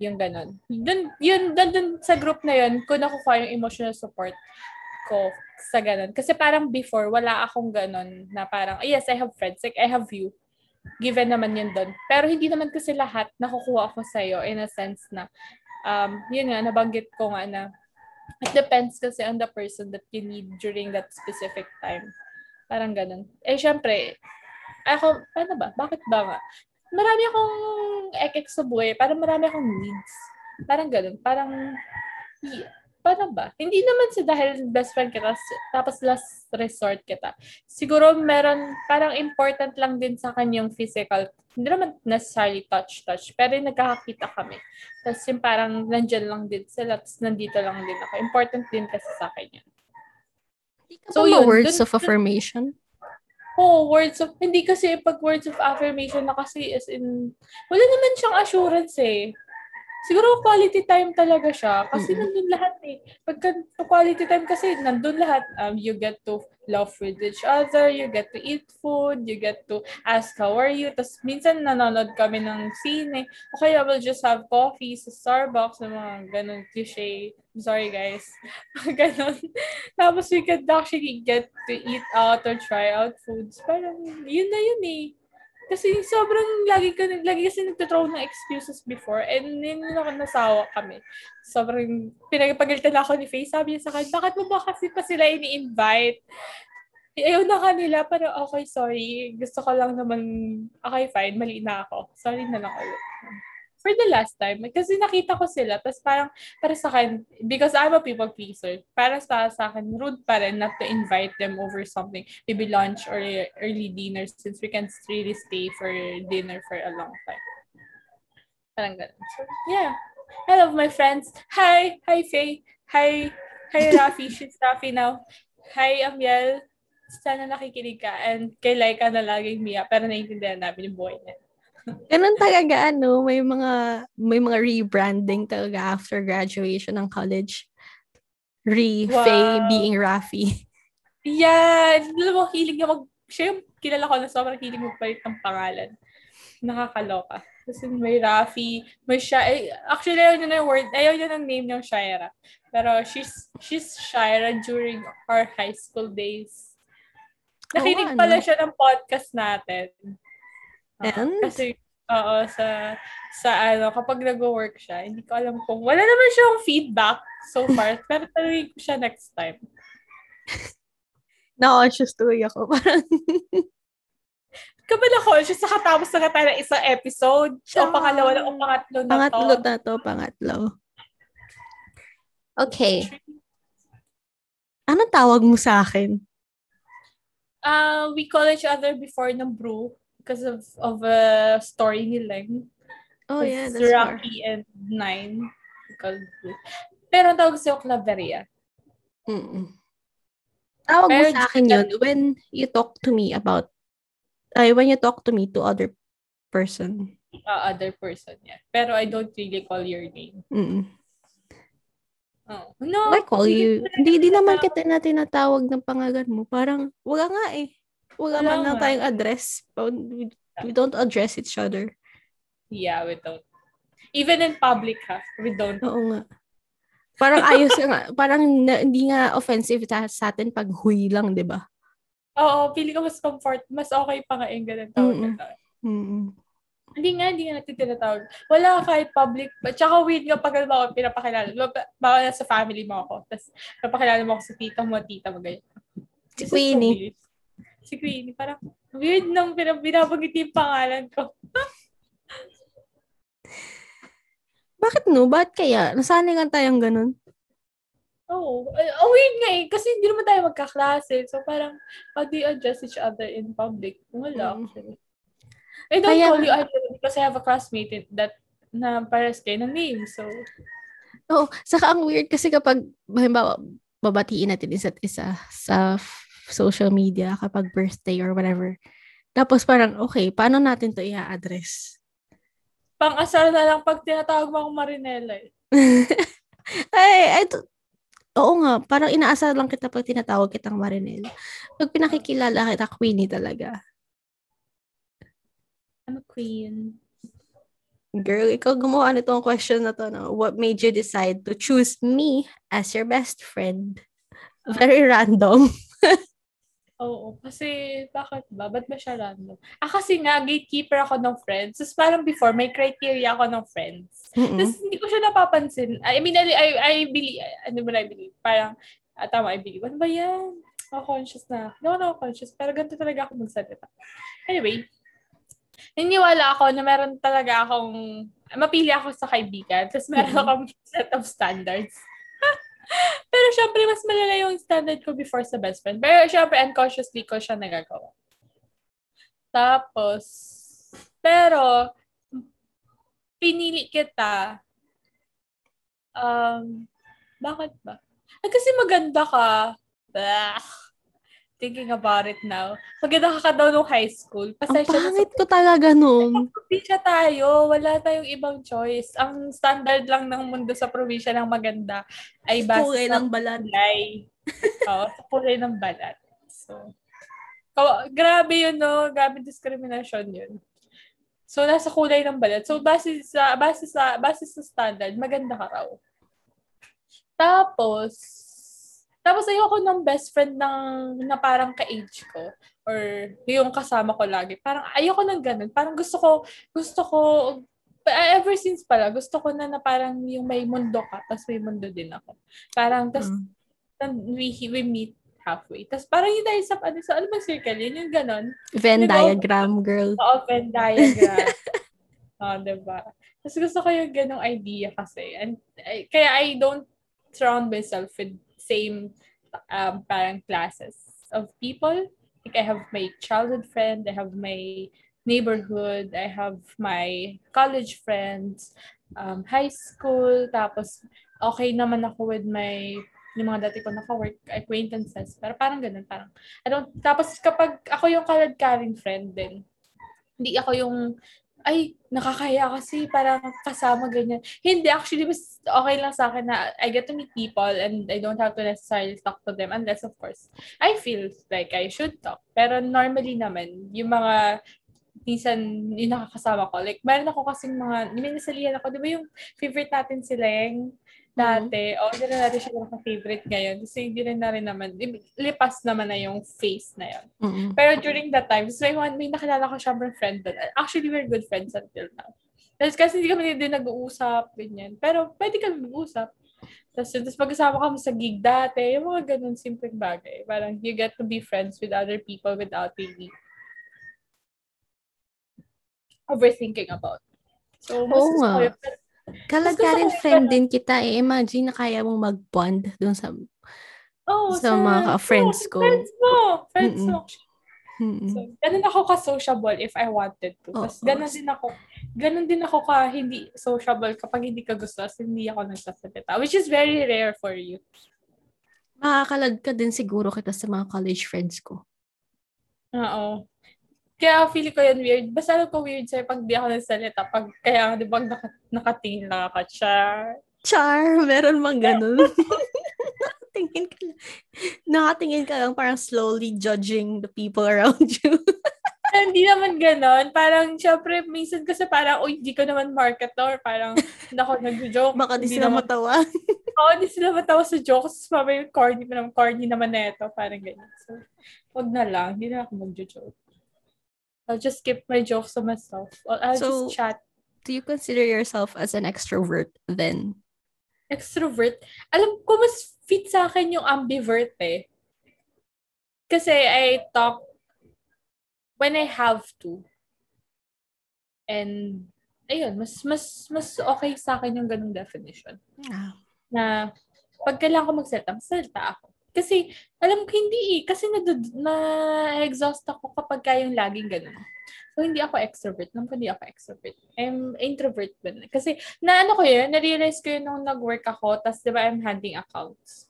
[0.00, 0.56] yung ganun.
[0.66, 4.32] Dun, yun, dun, dun sa group na yun, ko nakukuha yung emotional support
[5.06, 5.28] ko
[5.70, 6.16] sa ganun.
[6.16, 10.08] Kasi parang before, wala akong ganun na parang, yes, I have friends, like I have
[10.08, 10.32] you.
[10.96, 11.92] Given naman yun dun.
[12.08, 15.28] Pero hindi naman kasi lahat nakukuha ako sa'yo in a sense na,
[15.84, 17.62] um, yun nga, nabanggit ko nga na,
[18.40, 22.08] it depends kasi on the person that you need during that specific time.
[22.72, 23.28] Parang ganun.
[23.44, 24.16] Eh, syempre,
[24.88, 25.68] ako, paano ba?
[25.76, 26.38] Bakit ba nga?
[26.90, 27.54] Marami akong
[28.30, 28.94] ekek sa buhay.
[28.98, 30.14] Parang marami akong needs.
[30.66, 31.16] Parang ganun.
[31.22, 31.50] Parang,
[32.44, 33.52] yeah, paano ba?
[33.56, 35.32] Hindi naman sa dahil best friend kita,
[35.72, 37.32] tapos last resort kita.
[37.64, 41.28] Siguro meron, parang important lang din sa kanyang physical.
[41.56, 44.60] Hindi naman necessarily touch-touch, pero yung nagkakakita kami.
[45.02, 48.14] Tapos yung parang nandyan lang din sila, tapos nandito lang din ako.
[48.20, 49.64] Important din kasi sa kanya.
[51.10, 52.64] So, yun, words dun, of affirmation?
[53.60, 57.36] Oh, words of, hindi kasi pag words of affirmation na kasi as in,
[57.68, 59.36] wala naman siyang assurance eh.
[60.08, 62.24] Siguro quality time talaga siya kasi mm-hmm.
[62.24, 62.96] nandun lahat eh.
[63.20, 63.48] Pagka
[63.84, 65.44] quality time kasi nandun lahat.
[65.60, 69.68] Um, you get to love with each other, you get to eat food, you get
[69.68, 70.88] to ask how are you.
[70.96, 73.28] Tapos minsan nanonood kami ng sine.
[73.52, 77.36] O kaya we'll just have coffee sa Starbucks na mga ganun cliche.
[77.60, 78.24] Sorry guys.
[78.98, 79.36] ganun.
[80.00, 83.60] Tapos we could actually get to eat out or try out foods.
[83.68, 85.19] Parang yun na yun eh.
[85.70, 90.98] Kasi sobrang lagi ka, lagi kasi nagtutrow ng excuses before and yun ako nasawa kami.
[91.46, 93.46] Sobrang pinagpagalitan ako ni Faye.
[93.46, 96.26] Sabi niya sa akin, bakit mo ba kasi pa sila ini-invite?
[97.14, 99.38] Ayaw na kanila, pero okay, sorry.
[99.38, 100.20] Gusto ko lang naman,
[100.82, 102.10] okay, fine, mali na ako.
[102.18, 103.02] Sorry na lang ulit
[103.80, 106.28] for the last time, kasi nakita ko sila, tapos parang,
[106.60, 110.60] para sa akin, because I'm a people pleaser, para sa, sa akin, rude pa rin
[110.60, 113.18] not to invite them over something, maybe lunch or
[113.58, 115.90] early dinner, since we can really stay for
[116.28, 117.44] dinner for a long time.
[118.76, 119.18] Parang ganun.
[119.36, 119.40] So,
[119.72, 119.96] yeah.
[120.46, 121.32] I love my friends.
[121.58, 121.98] Hi!
[122.06, 122.62] Hi, Faye!
[122.94, 123.34] Hi!
[123.72, 124.30] Hi, Rafi.
[124.34, 125.26] She's Rafi now.
[125.74, 126.62] Hi, Amiel.
[127.22, 128.10] Sana nakikinig ka.
[128.22, 131.36] And kay Laika na laging Mia, pero naiintindihan namin yung buhay niya.
[131.86, 133.70] Ganun talaga, ano, may mga,
[134.18, 137.68] may mga rebranding talaga after graduation ng college.
[138.66, 139.24] Re, wow.
[139.24, 140.68] Faye, being Rafi.
[141.24, 145.36] Yeah, alam mo, hilig niya mag, siya yung kilala ko na sobrang hilig magpalit ng
[145.44, 145.90] pangalan.
[146.60, 147.44] Nakakaloka.
[147.64, 151.44] Kasi may Rafi, may Shia, eh, actually ayaw niya na yung word, ayaw niya ng
[151.44, 152.32] name ng Shaira.
[152.72, 156.76] Pero she's, she's Shaira during our high school days.
[157.70, 158.44] Nakinig oh, pala ano?
[158.44, 159.86] siya ng podcast natin.
[161.00, 161.40] And?
[161.40, 161.76] Kasi,
[162.12, 162.96] oo, sa,
[163.40, 167.18] sa ano, kapag nag-work siya, hindi ko alam kung, wala naman siyang feedback
[167.52, 169.56] so far, pero tanungin ko siya next time.
[171.56, 172.68] Na-conscious tuloy ako.
[172.68, 173.04] Parang,
[174.90, 177.54] Kabala conscious sa katapos na tayo ng isang episode.
[177.62, 177.86] Siya.
[177.86, 179.62] O pangalawa na, o pangatlo na pangatlo to.
[179.62, 180.58] na to, pangatlo.
[182.58, 183.06] Okay.
[184.90, 186.18] Anong tawag mo sa akin?
[187.62, 189.94] Uh, we call each other before ng brew
[190.30, 192.70] because of of a story ni Leng.
[193.26, 195.50] Oh yeah, that's Rocky and Nine.
[197.10, 198.46] Pero ang tawag sa'yo, Claveria.
[199.26, 199.74] Mm-mm.
[200.86, 202.20] Tawag mo Pero sa akin yun when
[202.54, 203.74] you talk to me about,
[204.54, 205.90] ay, when you talk to me to other
[206.54, 207.18] person.
[207.46, 208.58] uh, other person yeah.
[208.70, 210.46] Pero I don't really call your name.
[210.46, 210.86] Mm.
[212.50, 212.74] Oh.
[212.82, 213.14] No.
[213.14, 213.82] I call you.
[213.98, 216.42] Hindi, di naman kita na tinatawag ng pangalan mo.
[216.42, 217.70] Parang, wala nga eh.
[218.20, 218.82] Wala, Wala man lang nga.
[218.84, 219.44] tayong address.
[219.72, 220.28] We,
[220.60, 221.88] we don't address each other.
[222.68, 223.40] Yeah, we don't.
[224.12, 225.80] Even in public ha, we don't.
[225.80, 226.20] Oo nga.
[227.16, 228.12] Parang ayos nga.
[228.20, 231.64] Parang na, hindi nga offensive sa, sa atin pag huy lang, di ba?
[232.36, 235.28] Oo, pili ko mas comfort, mas okay pa nga yung ganun tawag na.
[235.80, 236.32] Mm.
[236.90, 238.20] Hindi nga, hindi nga natin tinatawag.
[238.50, 239.48] Wala kahit public.
[239.62, 241.48] But tsaka weird nga pag ano ako pinapakilala.
[241.54, 243.14] Ba- Baka sa family mo ako.
[243.30, 243.46] Tapos
[243.78, 245.62] pinapakilala mo ako sa tita mo, tita mo, ganyan.
[246.34, 247.14] Si so Queenie.
[247.14, 247.16] weird.
[247.80, 248.34] Si Queenie.
[248.34, 248.58] Parang
[248.92, 251.32] weird nang binabagit yung pangalan ko.
[254.80, 255.28] Bakit no?
[255.28, 255.82] Bakit kaya?
[255.92, 257.10] Nasanay nga tayong ganun.
[258.30, 258.64] Oo.
[258.64, 259.64] Oh, oh, weird nga eh.
[259.68, 261.26] Kasi hindi naman tayo magkaklase.
[261.28, 261.76] So parang,
[262.16, 264.00] how do you address each other in public?
[264.14, 264.64] Wala Mm.
[264.64, 264.96] actually.
[265.90, 268.38] I don't Kaya- call you Idol because I have a classmate in- that
[268.70, 270.06] na pares kayo ng name.
[270.06, 270.30] So,
[271.30, 271.50] Oo.
[271.66, 273.58] Saka ang weird kasi kapag, halimbawa,
[273.98, 275.98] babatiin natin isa't isa sa
[276.52, 278.76] social media kapag birthday or whatever.
[279.32, 282.00] Tapos parang, okay, paano natin to i-address?
[283.00, 285.48] pang-asar na lang pag tinatawag mo akong Marinela eh.
[286.92, 287.64] ay, ay, to-
[288.36, 291.24] oo nga, parang inaasar lang kita pag tinatawag kitang Marinel.
[291.80, 293.80] Pag pinakikilala kita, Queenie talaga.
[296.04, 297.00] Ano queen?
[298.10, 300.10] Girl, ikaw gumawa nitong question na to.
[300.10, 300.34] No?
[300.34, 304.02] What made you decide to choose me as your best friend?
[304.66, 305.70] Very random.
[307.00, 307.68] Oo, kasi
[308.12, 308.68] bakit ba?
[308.68, 309.56] Ba't ba siya random?
[309.80, 311.80] Ah, kasi nga, gatekeeper ako ng friends.
[311.80, 314.28] Tapos parang before, may criteria ako ng friends.
[314.36, 314.60] Mm-mm.
[314.60, 315.96] Tapos hindi ko siya napapansin.
[316.04, 318.34] I mean, I, I, I believe, ano ba na I believe?
[318.44, 318.76] Parang,
[319.16, 319.80] ah, tama, I believe.
[319.80, 320.60] Ano ba yan?
[320.92, 321.72] Ako conscious na.
[321.80, 323.88] Ako na conscious, pero ganito talaga ako magsalita.
[324.44, 324.84] Anyway,
[325.96, 328.28] niniwala ako na meron talaga akong,
[328.60, 330.40] mapili ako sa kaibigan, tapos meron Mhm.
[330.44, 331.96] akong set of standards.
[333.32, 336.02] Pero syempre, mas malala yung standard ko before sa best friend.
[336.02, 338.10] Pero syempre, unconsciously ko siya nagagawa.
[339.50, 340.24] Tapos,
[341.22, 341.90] pero,
[343.40, 344.60] pinili kita,
[346.14, 346.86] um,
[347.40, 347.98] bakit ba?
[348.44, 349.74] Ay, kasi maganda ka.
[350.10, 350.89] Bah.
[351.60, 352.72] Thinking about it now.
[353.04, 354.48] Maganda ka ka daw nung high school.
[354.48, 356.48] Ang Pasensya sa pangit ko talaga nun.
[356.48, 357.68] probinsya tayo.
[357.68, 359.12] Wala tayong ibang choice.
[359.14, 362.08] Ang standard lang ng mundo sa probinsya ng maganda
[362.48, 363.60] ay basta Kulay ng balat.
[363.60, 364.00] kulay.
[364.88, 366.16] Oo, sa kulay ng balat.
[366.48, 366.96] So,
[367.70, 369.12] kawa- grabe yun, no?
[369.12, 370.56] Grabe discrimination yun.
[371.44, 372.64] So, nasa kulay ng balat.
[372.64, 375.88] So, base sa, base sa, base sa standard, maganda ka raw.
[377.36, 378.16] Tapos,
[379.20, 380.80] tapos ayoko ng best friend ng,
[381.24, 382.50] na parang ka-age ko
[382.88, 382.98] or
[383.44, 384.56] yung kasama ko lagi.
[384.56, 385.70] Parang ayoko ng ganun.
[385.70, 386.28] Parang gusto ko,
[386.72, 387.18] gusto ko,
[388.08, 391.86] ever since pala, gusto ko na na parang yung may mundo ka, tapos may mundo
[391.92, 392.34] din ako.
[392.72, 393.28] Parang, tapos
[394.00, 394.32] Mm.
[394.32, 395.12] we, we meet
[395.44, 395.84] halfway.
[395.84, 398.00] Tapos parang yun tayo sa, ano, sa, ano ba circle yun?
[398.00, 398.46] Yung ganon.
[398.72, 399.12] Venn Diba?
[399.12, 400.16] diagram, girl.
[400.16, 401.48] Oo, Venn diagram.
[402.40, 402.98] Oo, diba?
[403.40, 405.36] Tapos gusto ko yung ganong idea kasi.
[405.36, 406.88] And, I- kaya I don't
[407.32, 409.10] surround myself with same
[409.72, 410.96] um, parang classes
[411.32, 412.06] of people.
[412.44, 414.88] Like I have my childhood friend, I have my
[415.26, 418.72] neighborhood, I have my college friends,
[419.16, 421.04] um, high school, tapos
[421.40, 422.96] okay naman ako with my
[423.38, 425.38] yung mga dati ko naka-work acquaintances.
[425.38, 426.30] Pero parang ganun, parang,
[426.66, 429.62] I don't, tapos kapag ako yung kalad-karing friend din,
[430.34, 430.96] hindi ako yung,
[431.64, 434.42] ay, nakakaya kasi parang kasama ganyan.
[434.64, 438.18] Hindi, actually, mas okay lang sa akin na I get to meet people and I
[438.18, 440.48] don't have to necessarily talk to them unless, of course,
[440.80, 442.40] I feel like I should talk.
[442.52, 444.64] Pero normally naman, yung mga
[445.28, 445.60] minsan
[445.96, 446.80] yung nakakasama ko.
[446.80, 449.26] Like, meron ako kasing mga, minasalihan ako, di ba yung
[449.60, 450.96] favorite natin si Leng
[451.34, 454.94] dati, o hindi na natin siya favorite ngayon kasi hindi na rin naman,
[455.38, 457.26] lipas naman na yung face na yun.
[457.40, 457.68] Mm-mm.
[457.72, 460.56] Pero during that time, so may, may nakilala ko siyempre friend doon.
[460.76, 462.30] Actually, we're good friends until now.
[462.80, 464.96] Tapos kasi hindi kami din nag-uusap, ganyan.
[464.96, 466.32] Pero pwede kami mag-usap.
[466.90, 470.42] Tapos, tapos pag-usama kami sa gig dati, yung mga ganun simpleng bagay.
[470.48, 473.28] Parang you get to be friends with other people without really
[476.30, 477.20] overthinking about.
[477.80, 478.76] So, mas Oo gusto ko yun.
[478.76, 478.96] Pero,
[479.48, 481.18] Kalag gusto ka ko rin yung friend din kita eh.
[481.18, 483.32] Imagine na kaya mong mag-bond dun sa...
[484.30, 485.82] Oh, Sa mga friends ko.
[485.82, 486.36] Friends mo.
[486.70, 487.18] Friends mo.
[488.00, 488.32] Mm-mm.
[488.32, 490.72] So, ganun ako ka-sociable if I wanted to.
[490.72, 491.04] Tapos Oo.
[491.04, 491.66] ganun din ako
[492.16, 496.40] ganun din ako ka hindi sociable kapag hindi ka gusto as hindi ako nagsasalita.
[496.40, 497.76] Which is very rare for you.
[498.96, 501.84] Makakalad ka din siguro kita sa mga college friends ko.
[502.96, 503.44] Oo.
[504.20, 505.26] Kaya feeling ko yan weird.
[505.32, 507.24] Basta alam ko weird sa'yo pag di ako nagsalita.
[507.32, 510.36] Pag, kaya di ba naka, nakatingin lang ako, char.
[510.60, 512.20] Char, meron mang ganun.
[513.24, 514.18] nakatingin ka lang.
[514.84, 518.36] Nakatingin ka lang parang slowly judging the people around you.
[519.10, 520.36] hindi naman ganon.
[520.36, 523.56] Parang, syempre, minsan kasi parang, uy, hindi ko naman marketer.
[523.64, 525.16] Parang, hindi ako nag-joke.
[525.16, 526.20] Baka di sila naman, matawa.
[526.76, 528.28] Oo, di sila matawa sa jokes.
[528.28, 530.28] Mabay, corny pa naman, corny naman na ito.
[530.36, 530.92] Parang ganyan.
[531.08, 531.16] So,
[531.72, 532.36] wag na lang.
[532.36, 533.39] Hindi na ako mag-joke.
[534.50, 536.10] I'll just keep my jokes to myself.
[536.26, 537.22] I'll, I'll So, just chat.
[537.62, 540.42] Do you consider yourself as an extrovert then?
[541.06, 541.78] Extrovert.
[542.10, 544.90] Alam ko, mas fit sa akin yung ambivert eh.
[546.26, 547.46] Kasi I talk
[548.74, 549.86] when I have to.
[551.46, 552.06] And,
[552.50, 555.58] ayun, mas, mas, mas okay sa akin yung ganung definition.
[555.90, 556.18] Ah.
[556.50, 556.90] Na,
[557.46, 559.14] pag kailangan ko magsalita, magsalita ako.
[559.30, 559.70] Kasi,
[560.02, 560.82] alam ko hindi eh.
[560.86, 561.06] Kasi
[561.54, 564.36] na-exhaust ako kapag kayong laging ganun.
[564.94, 565.90] So, hindi ako extrovert.
[565.94, 566.98] Alam ko hindi ako extrovert.
[567.14, 568.34] I'm introvert ba.
[568.50, 572.02] Kasi, na ano ko yun, na-realize ko yun nung nag-work ako, tapos, di ba, I'm
[572.02, 573.06] handling accounts.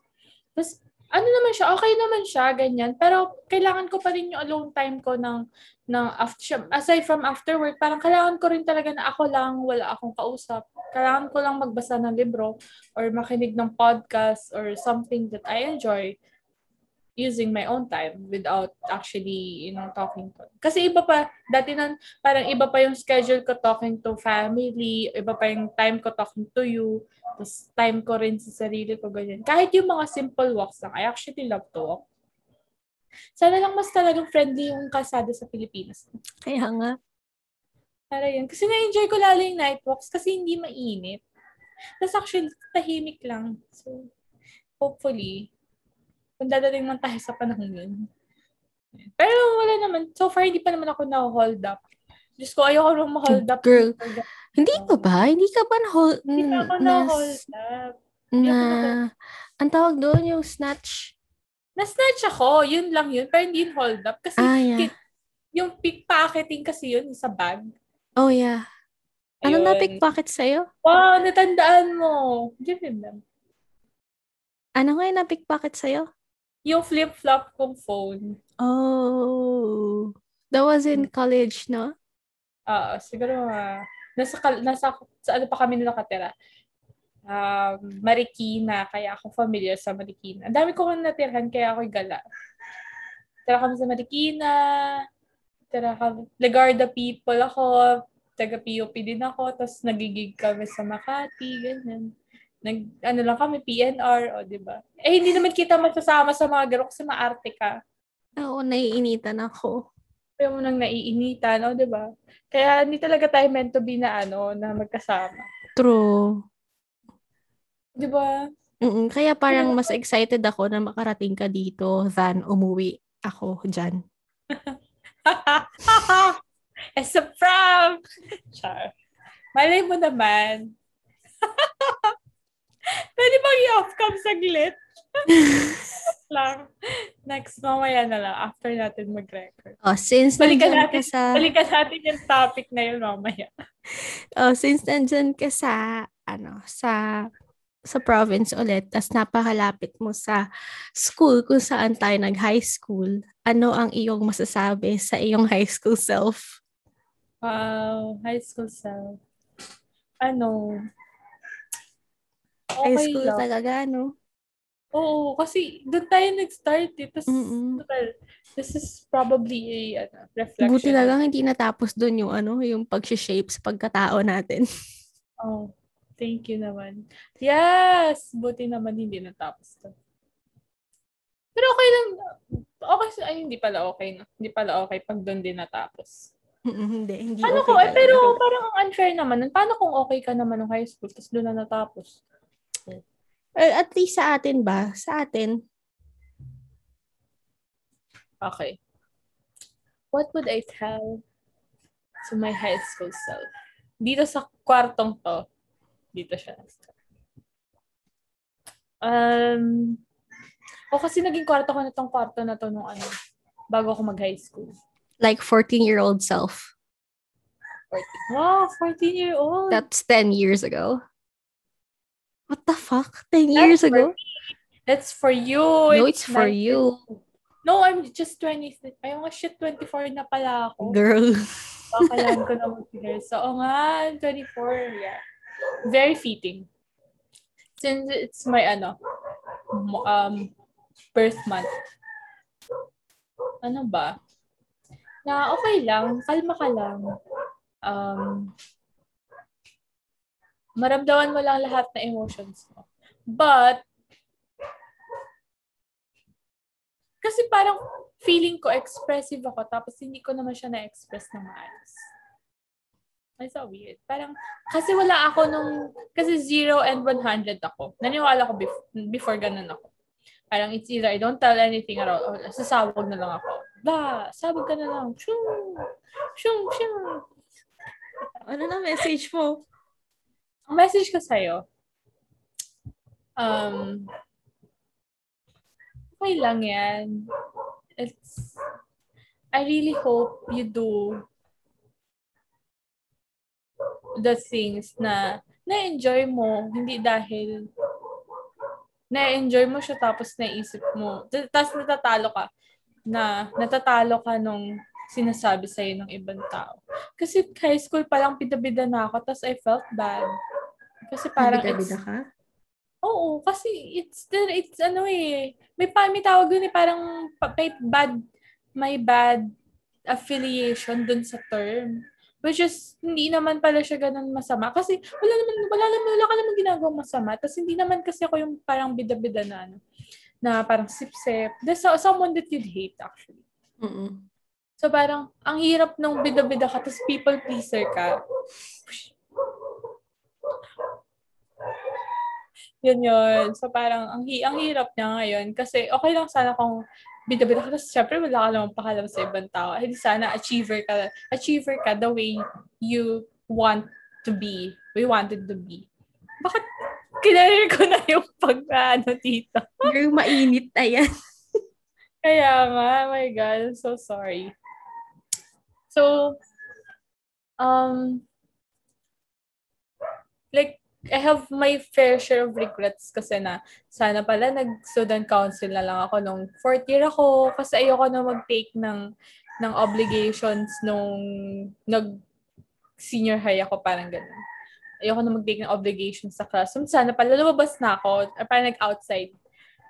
[0.53, 0.79] Tapos,
[1.11, 2.95] ano naman siya, okay naman siya, ganyan.
[2.95, 5.43] Pero, kailangan ko pa rin yung alone time ko ng,
[5.91, 9.91] ng after, aside from after work, parang kailangan ko rin talaga na ako lang, wala
[9.91, 10.71] akong kausap.
[10.95, 12.63] Kailangan ko lang magbasa ng libro
[12.95, 16.15] or makinig ng podcast or something that I enjoy
[17.21, 20.49] using my own time without actually, you know, talking to.
[20.57, 25.37] Kasi iba pa, dati nan, parang iba pa yung schedule ko talking to family, iba
[25.37, 27.05] pa yung time ko talking to you,
[27.37, 29.45] tapos time ko rin sa sarili ko, ganyan.
[29.45, 32.05] Kahit yung mga simple walks lang, I actually love to walk.
[33.35, 36.07] Sana lang mas talagang friendly yung kalsada sa Pilipinas.
[36.41, 36.91] Kaya nga.
[38.11, 38.47] Para yun.
[38.51, 41.23] Kasi na-enjoy ko lalo yung night walks kasi hindi mainit.
[41.99, 43.59] Tapos actually, tahimik lang.
[43.73, 44.11] So,
[44.81, 45.53] hopefully,
[46.41, 47.93] kung dadating man tayo sa panahon yun.
[49.13, 50.09] Pero wala naman.
[50.17, 51.85] So far, hindi pa naman ako na-hold up.
[52.33, 53.61] Diyos ko, ayoko nang ma-hold up.
[53.61, 53.93] Girl,
[54.57, 55.29] Hindi ka ba?
[55.29, 56.19] Hindi ka ba na-hold?
[56.25, 57.95] Hindi pa ako na-hold up.
[58.33, 58.57] Na,
[59.61, 61.13] ang tawag doon yung snatch.
[61.77, 62.65] Na-snatch ako.
[62.65, 63.29] Yun lang yun.
[63.29, 64.17] Pero hindi yun hold up.
[64.25, 64.89] Kasi Ah, yeah.
[65.53, 67.61] yung pickpocketing kasi yun sa bag.
[68.17, 68.65] Oh, yeah.
[69.45, 70.65] Ano na pickpocket sa'yo?
[70.81, 72.13] Wow, natandaan mo.
[72.57, 73.17] Give him them.
[74.73, 76.09] Ano nga yung na-pickpocket sa'yo?
[76.65, 78.37] Yung flip-flop kong phone.
[78.61, 80.13] Oh.
[80.53, 81.95] That was in college, no?
[82.69, 83.87] Ah, siguro mga,
[84.19, 84.87] nasa, nasa,
[85.25, 86.35] sa ano pa kami na nakatira?
[87.25, 90.49] Um, Marikina, kaya ako familiar sa Marikina.
[90.51, 92.21] Ang dami ko kong natirhan, kaya ako'y gala.
[93.47, 94.53] Tira kami sa Marikina,
[95.73, 97.65] tira kami, Legarda people ako,
[98.37, 102.13] taga POP din ako, tapos nagigig kami sa Makati, ganyan.
[102.61, 104.85] Nag, ano lang kami, PNR, o, di ba?
[105.01, 107.81] Eh, hindi naman kita masasama sa mga garo kasi maarte ka.
[108.37, 109.89] Oo, naiinitan ako.
[110.37, 112.13] Kaya mo nang naiinitan, o, di ba?
[112.53, 115.41] Kaya hindi talaga tayo meant to be na ano, na magkasama.
[115.73, 116.45] True.
[117.97, 118.45] Di ba?
[118.81, 119.09] Mm-mm.
[119.09, 124.05] Kaya parang mas excited ako na makarating ka dito than umuwi ako dyan.
[126.97, 128.09] It's a prank!
[128.57, 128.97] Char.
[129.53, 130.73] Malay mo naman.
[133.17, 134.77] Pwede bang i-off cam saglit?
[136.31, 136.71] lang.
[137.27, 138.37] Next, mamaya na lang.
[138.39, 139.75] After natin mag-record.
[139.83, 141.21] Oh, since Balikan nandyan ka natin, sa...
[141.35, 143.51] balikan natin yung topic na yun mamaya.
[144.39, 147.27] Oh, since nandyan ka sa, ano, sa
[147.81, 150.53] sa province ulit, tas napakalapit mo sa
[150.93, 156.61] school kung saan tayo nag-high school, ano ang iyong masasabi sa iyong high school self?
[157.41, 159.17] Wow, high school self.
[160.21, 160.77] Ano?
[162.79, 163.39] High Okay school lang.
[163.39, 164.15] talaga, no?
[164.91, 167.09] Oo, kasi doon tayo nag-start eh.
[167.15, 168.09] Tapos, well,
[168.59, 170.75] this is probably a ano, reflection.
[170.75, 174.67] Buti na lang hindi natapos doon yung ano, yung pag-shape sa pagkatao natin.
[175.41, 175.73] Oh,
[176.21, 177.09] thank you naman.
[177.41, 178.29] Yes!
[178.37, 179.89] Buti naman hindi natapos to.
[181.57, 182.09] Pero okay lang.
[182.77, 184.21] Okay, ay hindi pala okay.
[184.21, 184.29] No?
[184.37, 186.37] Hindi pala okay pag doon din natapos.
[186.61, 189.49] Hindi, hindi Ano okay ko, eh, pero parang ang unfair naman.
[189.49, 192.21] Paano kung okay ka naman ng high school tapos doon na natapos?
[193.57, 194.95] At least sa atin ba?
[194.95, 195.65] Sa atin,
[198.41, 198.81] Okay.
[200.09, 201.21] What would I tell
[202.29, 203.49] to my high school self?
[204.01, 205.45] Dito sa kwartong to,
[206.17, 206.57] dito siya.
[209.05, 209.97] Um,
[210.89, 213.05] o kasi naging kwarto ko na tong kwarto na to nung ano,
[213.69, 214.73] bago ako mag-high school.
[215.21, 216.77] like 14-year-old self.
[217.93, 218.41] 14.
[218.41, 219.69] Wow, 14-year-old.
[219.71, 221.05] That's 10 years ago.
[222.51, 223.31] What the fuck?
[223.31, 224.05] 10 years That's ago?
[224.11, 224.15] me.
[224.83, 225.63] That's for you.
[225.63, 226.59] No, it's for 19.
[226.59, 226.99] you.
[227.63, 228.75] No, I'm just 20.
[228.99, 230.91] Ay, nga shit, 24 na pala ako.
[230.91, 231.31] Girl.
[231.95, 233.23] Bakalan ko na mag-figure.
[233.23, 234.99] So, oo nga, 24.
[234.99, 235.23] Yeah.
[235.95, 236.67] Very fitting.
[237.79, 238.99] Since it's my, ano,
[240.03, 240.51] um,
[241.15, 241.71] birth month.
[243.63, 244.19] Ano ba?
[245.23, 246.19] Na okay lang.
[246.27, 246.99] Kalma ka lang.
[247.79, 248.59] Um,
[250.79, 252.87] maramdaman mo lang lahat na emotions mo.
[253.27, 253.83] But,
[257.21, 257.79] kasi parang
[258.21, 261.95] feeling ko expressive ako tapos hindi ko naman siya na-express na maayos.
[263.41, 263.97] It's so weird.
[264.05, 264.37] Parang,
[264.69, 267.97] kasi wala ako nung, kasi 0 and 100 ako.
[267.97, 269.89] Naniwala ko before, before ganun ako.
[270.51, 273.51] Parang it's either I don't tell anything at all, or sasabog na lang ako.
[273.81, 275.17] Ba, sabog ka na lang.
[275.17, 275.73] Shung,
[276.37, 277.25] shung, shung.
[278.45, 279.65] Ano na message mo?
[280.71, 281.67] Ang message ko sa'yo,
[283.35, 284.07] um,
[286.15, 287.27] okay lang yan.
[287.99, 288.55] It's,
[289.51, 291.27] I really hope you do
[294.23, 297.67] the things na na-enjoy mo, hindi dahil
[299.11, 302.47] na-enjoy mo siya tapos naisip mo, tapos natatalo ka
[303.03, 304.79] na natatalo ka nung
[305.11, 306.79] sinasabi sa'yo ng ibang tao.
[307.19, 310.23] Kasi high school pa lang bida-bida na ako tapos I felt bad.
[311.09, 312.17] Kasi parang Bida-bida it's, ka?
[313.01, 317.57] Oo, kasi it's the, it's ano eh, may pa may tawag dun eh, parang pa-
[317.57, 318.13] may bad
[318.77, 319.49] may bad
[320.05, 322.05] affiliation dun sa term.
[322.41, 324.73] Which is, hindi naman pala siya ganun masama.
[324.73, 327.31] Kasi wala naman, wala naman, wala ka naman ginagawang masama.
[327.37, 329.77] Tapos hindi naman kasi ako yung parang bida-bida na ano,
[330.41, 331.53] na parang sip-sip.
[331.61, 333.45] There's so- someone that you'd hate actually.
[333.77, 334.25] Mm-mm.
[334.81, 338.25] So parang, ang hirap nung bida-bida ka, tapos people pleaser ka.
[342.81, 343.47] Yun yun.
[343.53, 345.47] So parang, ang, hi- ang hirap niya ngayon.
[345.53, 346.85] Kasi okay lang sana kung
[347.29, 347.77] bida-bida ka.
[347.77, 349.77] Syempre wala ka namang pakalam sa ibang tao.
[349.77, 351.13] Eh di sana achiever ka.
[351.31, 352.41] Achiever ka the way
[352.81, 353.85] you want
[354.25, 354.73] to be.
[354.97, 355.87] We wanted to be.
[356.41, 356.65] Bakit
[357.21, 359.61] kinarir ko na yung pag ano dito?
[359.93, 360.73] Girl, mainit.
[360.73, 361.07] Ayan.
[362.25, 364.53] Kaya nga, oh my God, I'm so sorry.
[365.89, 366.37] So,
[367.61, 368.25] um,
[370.53, 375.81] like, I have my fair share of regrets kasi na sana pala nag-student council na
[375.81, 379.17] lang ako nung fourth year ako kasi ayoko na mag-take ng
[379.65, 381.17] ng obligations nung
[381.89, 382.21] nag
[383.01, 384.45] senior high ako parang ganun.
[385.01, 386.85] Ayoko na mag-take ng obligations sa classroom.
[386.85, 389.33] Sana pala lumabas na ako or parang nag-outside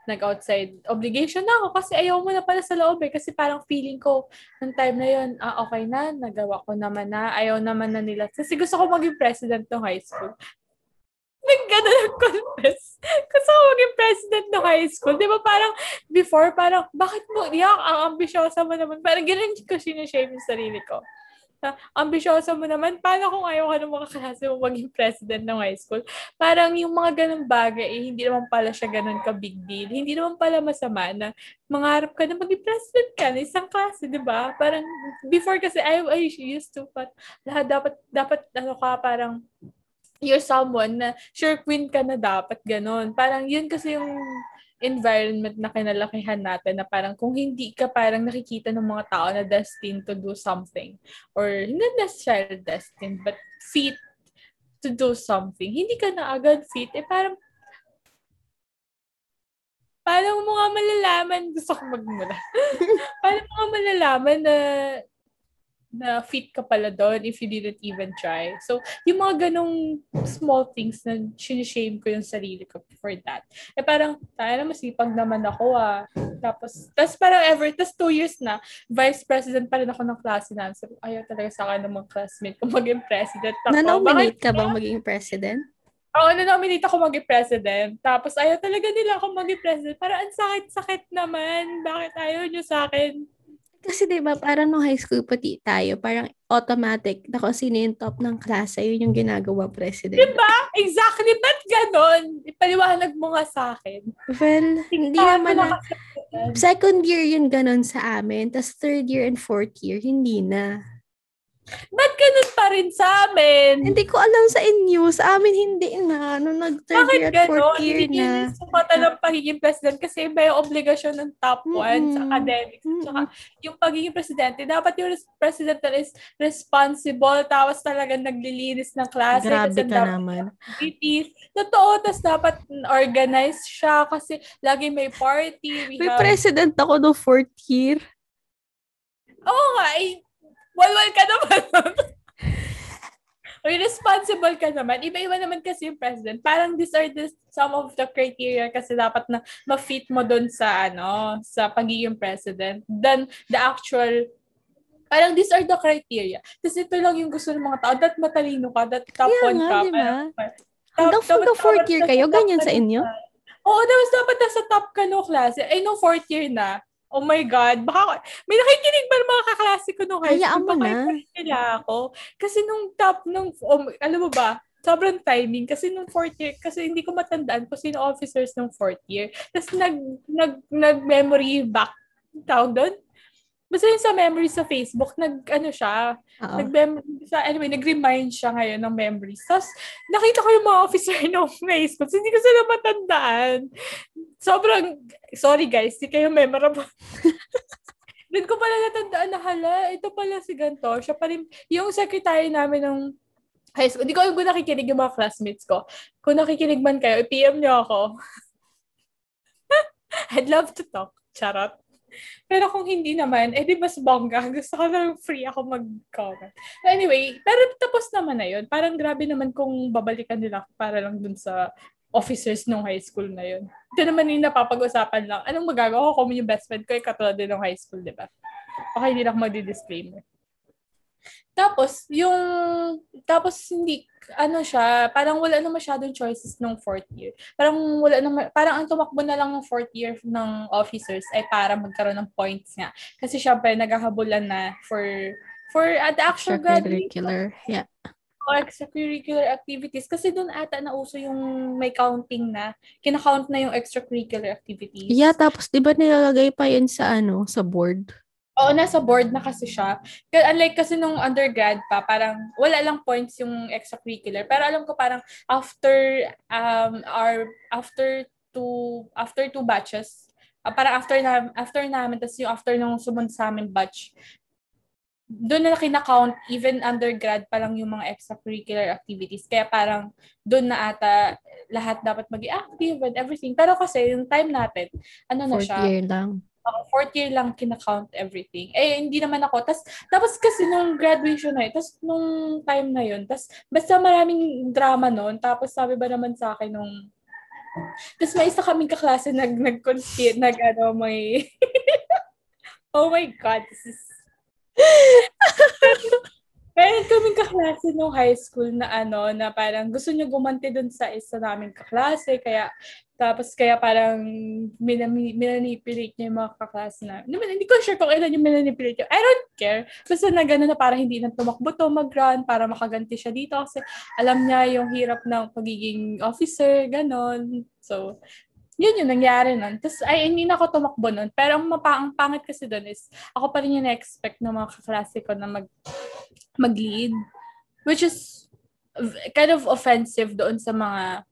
[0.09, 3.11] nag-outside obligation na ako kasi ayaw mo na pala sa loob eh.
[3.13, 4.27] Kasi parang feeling ko,
[4.59, 8.27] ng time na yun, ah, okay na, nagawa ko naman na, ayaw naman na nila.
[8.31, 10.35] Kasi gusto ko maging president ng high school.
[11.41, 13.01] Nag gano'n confess.
[13.01, 15.17] Gusto ko maging president ng high school.
[15.17, 15.73] Di ba parang,
[16.13, 19.01] before, parang, bakit mo, yak, ang ambisyosa mo naman.
[19.01, 21.01] Parang ganun ko sinashame yung sarili ko.
[21.61, 25.61] Na, ambisyosa mo naman, paano kung ayaw ka ng mga kaklase mo maging president ng
[25.61, 26.01] high school?
[26.41, 29.93] Parang yung mga ganung bagay, eh, hindi naman pala siya ganun ka big deal.
[29.93, 31.37] Hindi naman pala masama na
[31.69, 34.57] mangarap ka na maging president ka ng isang klase, di ba?
[34.57, 34.85] Parang,
[35.29, 37.13] before kasi, I, I used to, but
[37.45, 39.45] lahat dapat, dapat, ano ka, parang,
[40.21, 43.17] you're someone na sure queen ka na dapat ganun.
[43.17, 44.21] Parang yun kasi yung
[44.81, 49.45] environment na kinalakihan natin na parang kung hindi ka parang nakikita ng mga tao na
[49.45, 50.97] destined to do something
[51.37, 53.97] or not necessarily destined but fit
[54.81, 57.37] to do something, hindi ka na agad fit, eh parang
[60.01, 62.37] paano mo nga malalaman, gusto ko magmula,
[63.21, 64.57] paano mo nga malalaman na
[65.91, 68.55] na fit ka pala doon if you didn't even try.
[68.63, 73.43] So, yung mga ganong small things na sinishame ko yung sarili ko for that.
[73.75, 76.07] Eh parang, tayo na masipag naman ako ah.
[76.39, 80.55] Tapos, tapos parang ever, tapos two years na, vice president pa rin ako ng klase
[80.55, 80.79] namin.
[80.79, 83.75] Sabi, ayaw talaga sa akin ng mga classmate ko maging president ako.
[83.75, 85.61] Na-nominate ka bang maging president?
[86.11, 87.91] Oo, na-nominate ako maging president.
[88.03, 89.95] Tapos ayaw talaga nila ako maging president.
[89.95, 91.87] Parang ang sakit-sakit naman.
[91.87, 93.27] Bakit ayaw nyo sa akin?
[93.81, 97.97] Kasi 'di ba parang nung high school pati tayo, parang automatic na kung sino yung
[97.97, 100.21] top ng klase, yun yung ginagawa president.
[100.21, 100.55] Diba?
[100.77, 101.33] Exactly.
[101.41, 102.23] Ba't ganon?
[102.45, 104.05] Ipaliwanag mo nga sa akin.
[104.37, 105.81] Well, hindi naman na,
[106.35, 106.53] yan.
[106.59, 110.85] second year yun ganon sa amin, tas third year and fourth year, hindi na.
[111.71, 113.81] Ba't ganun pa rin sa amin.
[113.81, 115.09] Hindi ko alam sa inyo.
[115.09, 116.37] Sa amin hindi na.
[116.37, 118.53] Nung nag-third Bakit year at fourth year Hindi na.
[118.53, 118.53] na.
[118.53, 122.85] sukatan ng pagiging president kasi iba yung obligasyon ng top one sa academics.
[122.85, 123.01] Mm-mm.
[123.01, 123.21] Tsaka
[123.65, 129.49] yung pagiging presidente, dapat yung res- president is responsible, tapos talagang naglilinis ng klase.
[129.49, 130.53] Grabe ka naman.
[130.53, 131.33] activities.
[131.57, 132.55] Totoo, tapos dapat
[132.93, 135.89] organized siya kasi lagi may party.
[135.89, 136.21] We May have...
[136.21, 137.97] president ako no fourth year.
[139.41, 140.21] Oo nga, eh,
[140.77, 141.63] walwal ka naman.
[143.63, 145.05] Responsible ka naman.
[145.05, 146.41] Iba-iba naman kasi yung president.
[146.41, 150.89] Parang these are the, some of the criteria kasi dapat na ma-fit mo dun sa
[150.89, 152.81] ano, sa pagiging president.
[152.89, 154.31] Then the actual
[155.11, 156.39] Parang these are the criteria.
[156.63, 157.95] Tapos ito lang yung gusto ng mga tao.
[157.99, 159.79] Dat matalino ka, dat top Kaya one nga, ka.
[159.83, 159.99] di ba?
[159.99, 160.55] Parang,
[160.95, 163.03] Hanggang dapat- hanggang fourth dapat year kayo, ganyan sa inyo?
[163.67, 165.61] Oo, tapos dapat nasa top ka no klase.
[165.67, 166.79] Eh, nung fourth year na,
[167.11, 170.67] oh my God, baka, may nakikinig ba ng mga kaklase ko nung high Hayaan school?
[170.67, 171.27] mo Baka na.
[171.35, 171.97] nila ako.
[172.39, 175.67] Kasi nung top, nung, um, alam mo ba, sobrang timing.
[175.67, 179.29] Kasi nung fourth year, kasi hindi ko matandaan kung sino officers nung fourth year.
[179.51, 179.97] Tapos nag,
[180.31, 181.93] nag, nag-memory back,
[182.47, 182.95] tawag doon?
[183.71, 186.59] Basta yun sa memories sa Facebook, nag, ano siya, Oo.
[186.59, 186.69] nag
[187.31, 189.47] sa, anyway, nag-remind siya ngayon ng memories.
[189.47, 189.71] Tapos,
[190.11, 192.11] nakita ko yung mga officer nung high school.
[192.11, 193.59] Hindi ko sila matandaan.
[194.43, 194.85] Sobrang,
[195.39, 196.83] sorry guys, di kayo memorable.
[198.35, 200.91] Doon ko pala natandaan na hala, ito pala si Ganto.
[200.99, 202.99] Siya pa rin, yung secretary namin ng
[203.79, 204.03] high school.
[204.03, 205.87] Hindi ko alam kung nakikinig yung mga classmates ko.
[206.19, 208.19] Kung nakikinig man kayo, i-PM niyo ako.
[210.35, 211.15] I'd love to talk.
[211.39, 211.79] Charot.
[212.45, 214.47] Pero kung hindi naman, eh di mas bongga.
[214.57, 216.55] Gusto ko lang free ako mag-comment.
[216.87, 218.65] Anyway, pero tapos naman na yun.
[218.67, 221.71] Parang grabe naman kung babalikan nila para lang dun sa
[222.11, 223.71] officers nung high school na yun.
[223.95, 225.41] Ito naman yung napapag-usapan lang.
[225.47, 228.11] Anong magagawa ko kung yung best friend ko ay katulad din ng high school, di
[228.11, 228.27] ba?
[228.95, 230.23] Baka hindi lang ako mag-disclaimer.
[231.55, 232.41] Tapos, yung,
[233.29, 234.09] tapos hindi,
[234.39, 237.37] ano siya, parang wala na masyadong choices nung fourth year.
[237.59, 241.77] Parang wala na, parang ang tumakbo na lang ng fourth year ng officers ay para
[241.77, 242.95] magkaroon ng points nga.
[243.21, 245.05] Kasi syempre, naghahabulan na for,
[245.73, 247.13] for uh, the actual graduate.
[247.69, 247.87] Yeah.
[248.51, 250.11] o extracurricular activities.
[250.11, 251.39] Kasi doon ata nauso yung
[251.79, 255.13] may counting na, kinakount na yung extracurricular activities.
[255.13, 258.11] Yeah, tapos di ba nilalagay pa yun sa ano, sa board?
[258.61, 259.97] Oo, nasa board na kasi siya.
[260.29, 264.45] Unlike kasi nung undergrad pa, parang wala lang points yung extracurricular.
[264.45, 270.29] Pero alam ko parang after um our after two after two batches,
[270.61, 274.13] ah, parang after na after namin tapos yung after nung sumunod sa amin batch,
[275.31, 279.47] doon na kina-count even undergrad pa lang yung mga extracurricular activities.
[279.47, 280.11] Kaya parang
[280.43, 281.39] doon na ata
[281.71, 283.55] lahat dapat mag active and everything.
[283.55, 284.91] Pero kasi yung time natin,
[285.31, 286.43] ano na Fourth siya, year lang.
[286.67, 288.73] Uh, fourth year lang kina-count everything.
[288.77, 289.65] Eh, hindi naman ako.
[289.65, 292.27] Tas, tapos kasi nung graduation na yun, tapos nung
[292.65, 296.93] time na yun, tapos basta maraming drama noon, tapos sabi ba naman sa akin nung
[298.19, 301.47] tapos may isa kaming kaklase nag nag nag ano may
[302.91, 304.01] Oh my god, this is
[306.81, 311.13] Meron kaming kaklase nung high school na ano, na parang gusto niya gumanti dun sa
[311.13, 312.73] isa naming kaklase, kaya
[313.21, 314.17] tapos kaya parang
[314.81, 317.21] minami- niya yung mga kaklase na.
[317.29, 319.13] Naman, hindi ko sure kung ilan yung minanipulate niya.
[319.13, 319.81] I don't care.
[320.09, 323.85] Basta na gano'n na para hindi na tumakbo to mag-run, para makaganti siya dito kasi
[324.17, 327.61] alam niya yung hirap ng pagiging officer, gano'n.
[327.85, 328.25] So,
[328.81, 329.77] yun yung nangyari nun.
[329.85, 331.29] Tapos, ay, hindi na ako tumakbo nun.
[331.37, 334.81] Pero ang, mapa, ang pangit kasi dun is, ako pa rin yung na-expect ng mga
[334.81, 335.69] kaklase ko na mag,
[336.59, 337.13] mag-lead.
[337.85, 338.49] Which is
[339.33, 341.25] kind of offensive doon sa mga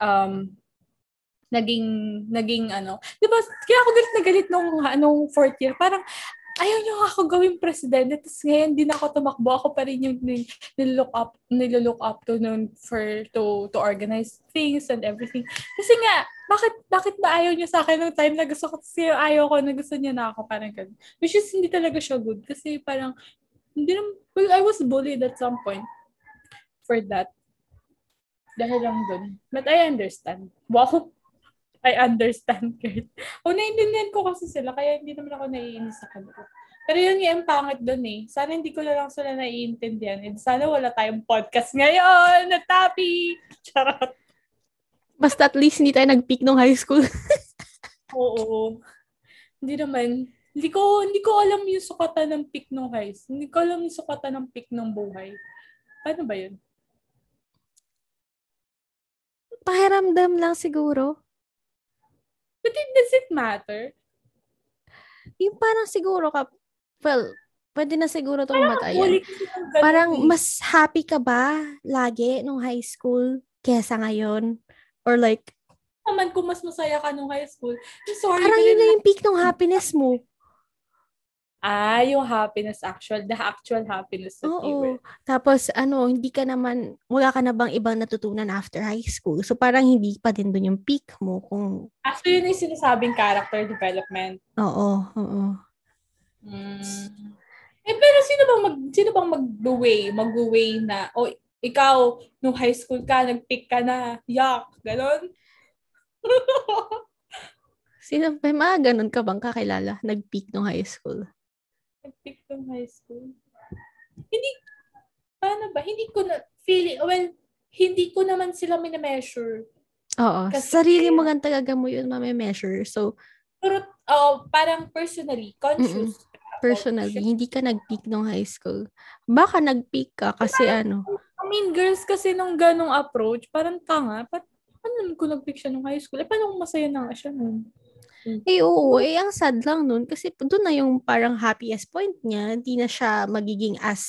[0.00, 0.54] um,
[1.50, 1.86] naging,
[2.30, 3.02] naging ano.
[3.18, 5.74] Di kaya ako galit na galit nung, anong fourth year.
[5.76, 6.00] Parang,
[6.60, 8.20] ayaw niyo ako gawing presidente.
[8.20, 9.48] Tapos ngayon, di na ako tumakbo.
[9.48, 13.00] Ako pa rin yung nil- nillook up, nilolook up to nun for,
[13.32, 15.42] to, to organize things and everything.
[15.76, 19.08] Kasi nga, bakit, bakit ba ayaw niyo sa akin nung time na gusto ko, kasi
[19.08, 20.96] ayaw ko na gusto niya na ako, parang ganun.
[21.16, 22.44] Which is, hindi talaga siya good.
[22.44, 23.16] Kasi parang,
[23.74, 25.84] hindi naman, well, I was bullied at some point
[26.84, 27.30] for that.
[28.58, 29.24] Dahil lang dun.
[29.48, 30.50] But I understand.
[30.66, 31.10] Wow.
[31.80, 33.08] I understand, Kurt.
[33.40, 36.44] O, naiintindihan ko kasi sila, kaya hindi naman ako naiinis sa kanila.
[36.84, 38.26] Pero yun yung pangit dun eh.
[38.28, 40.20] Sana hindi ko na lang sila naiintindihan.
[40.26, 43.38] And sana wala tayong podcast ngayon na topic.
[43.70, 44.12] Charot.
[45.20, 47.04] Basta at least hindi tayo nag-peak nung high school.
[48.16, 48.80] Oo.
[49.60, 50.08] Hindi naman.
[50.60, 53.40] Hindi ko hindi ko alam yung sukatan ng ng high school.
[53.40, 55.32] Hindi ko alam yung sukatan ng peak ng buhay.
[56.04, 56.60] Paano ba yun?
[59.64, 61.16] Pakiramdam lang siguro.
[62.60, 63.96] But it does it matter?
[65.40, 66.44] Yung parang siguro ka,
[67.00, 67.32] well,
[67.70, 69.22] Pwede na siguro itong matayan.
[69.78, 70.26] Parang eh.
[70.26, 71.54] mas happy ka ba
[71.86, 74.58] lagi nung high school kesa ngayon?
[75.06, 75.54] Or like,
[76.10, 77.72] naman kung mas masaya ka nung high school.
[77.72, 78.42] I'm sorry.
[78.42, 80.18] parang yun na yung peak ng happiness mo.
[81.60, 84.96] Ah, yung happiness actual, the actual happiness that you were.
[84.96, 85.04] Oo.
[85.28, 89.44] Tapos, ano, hindi ka naman, wala ka na bang ibang natutunan after high school?
[89.44, 93.68] So, parang hindi pa din doon yung peak mo kung, Actually, yun yung sinasabing character
[93.68, 94.40] development.
[94.56, 94.88] oo,
[95.20, 95.42] oo.
[96.40, 97.36] Mm.
[97.84, 101.28] Eh, pero sino bang mag, sino bang mag-way, mag-way na, o
[101.60, 105.28] ikaw, nung high school ka, nag-pick ka na, yak, ganon?
[108.00, 110.00] Sino, may mga ganun ka bang kakilala?
[110.00, 111.28] Nag-peak nung high school?
[112.04, 113.32] Nag-pick nung high school.
[114.28, 114.50] Hindi,
[115.40, 115.80] paano ba?
[115.84, 117.26] Hindi ko na, feeling, well,
[117.70, 119.68] hindi ko naman sila minameasure.
[120.18, 120.42] Oo.
[120.50, 122.82] Kasi- sarili mo gan talaga mo yun mame-measure.
[122.84, 123.14] So,
[123.60, 126.16] Pero, oh, parang personally, conscious.
[126.64, 128.88] personally, hindi ka nag-peak nung high school.
[129.28, 131.04] Baka nag-peak ka kasi ano,
[131.40, 134.24] I mean, girls kasi nung ganong approach, parang tanga.
[134.28, 134.44] Pat,
[134.80, 136.20] ano kung nag-pick siya nung high school?
[136.20, 137.68] Eh, paano kung masaya na nga siya nun?
[138.44, 139.00] Eh, oo.
[139.00, 140.04] Eh, ang sad lang nun.
[140.04, 142.56] Kasi doon na yung parang happiest point niya.
[142.58, 144.02] Hindi na siya magiging as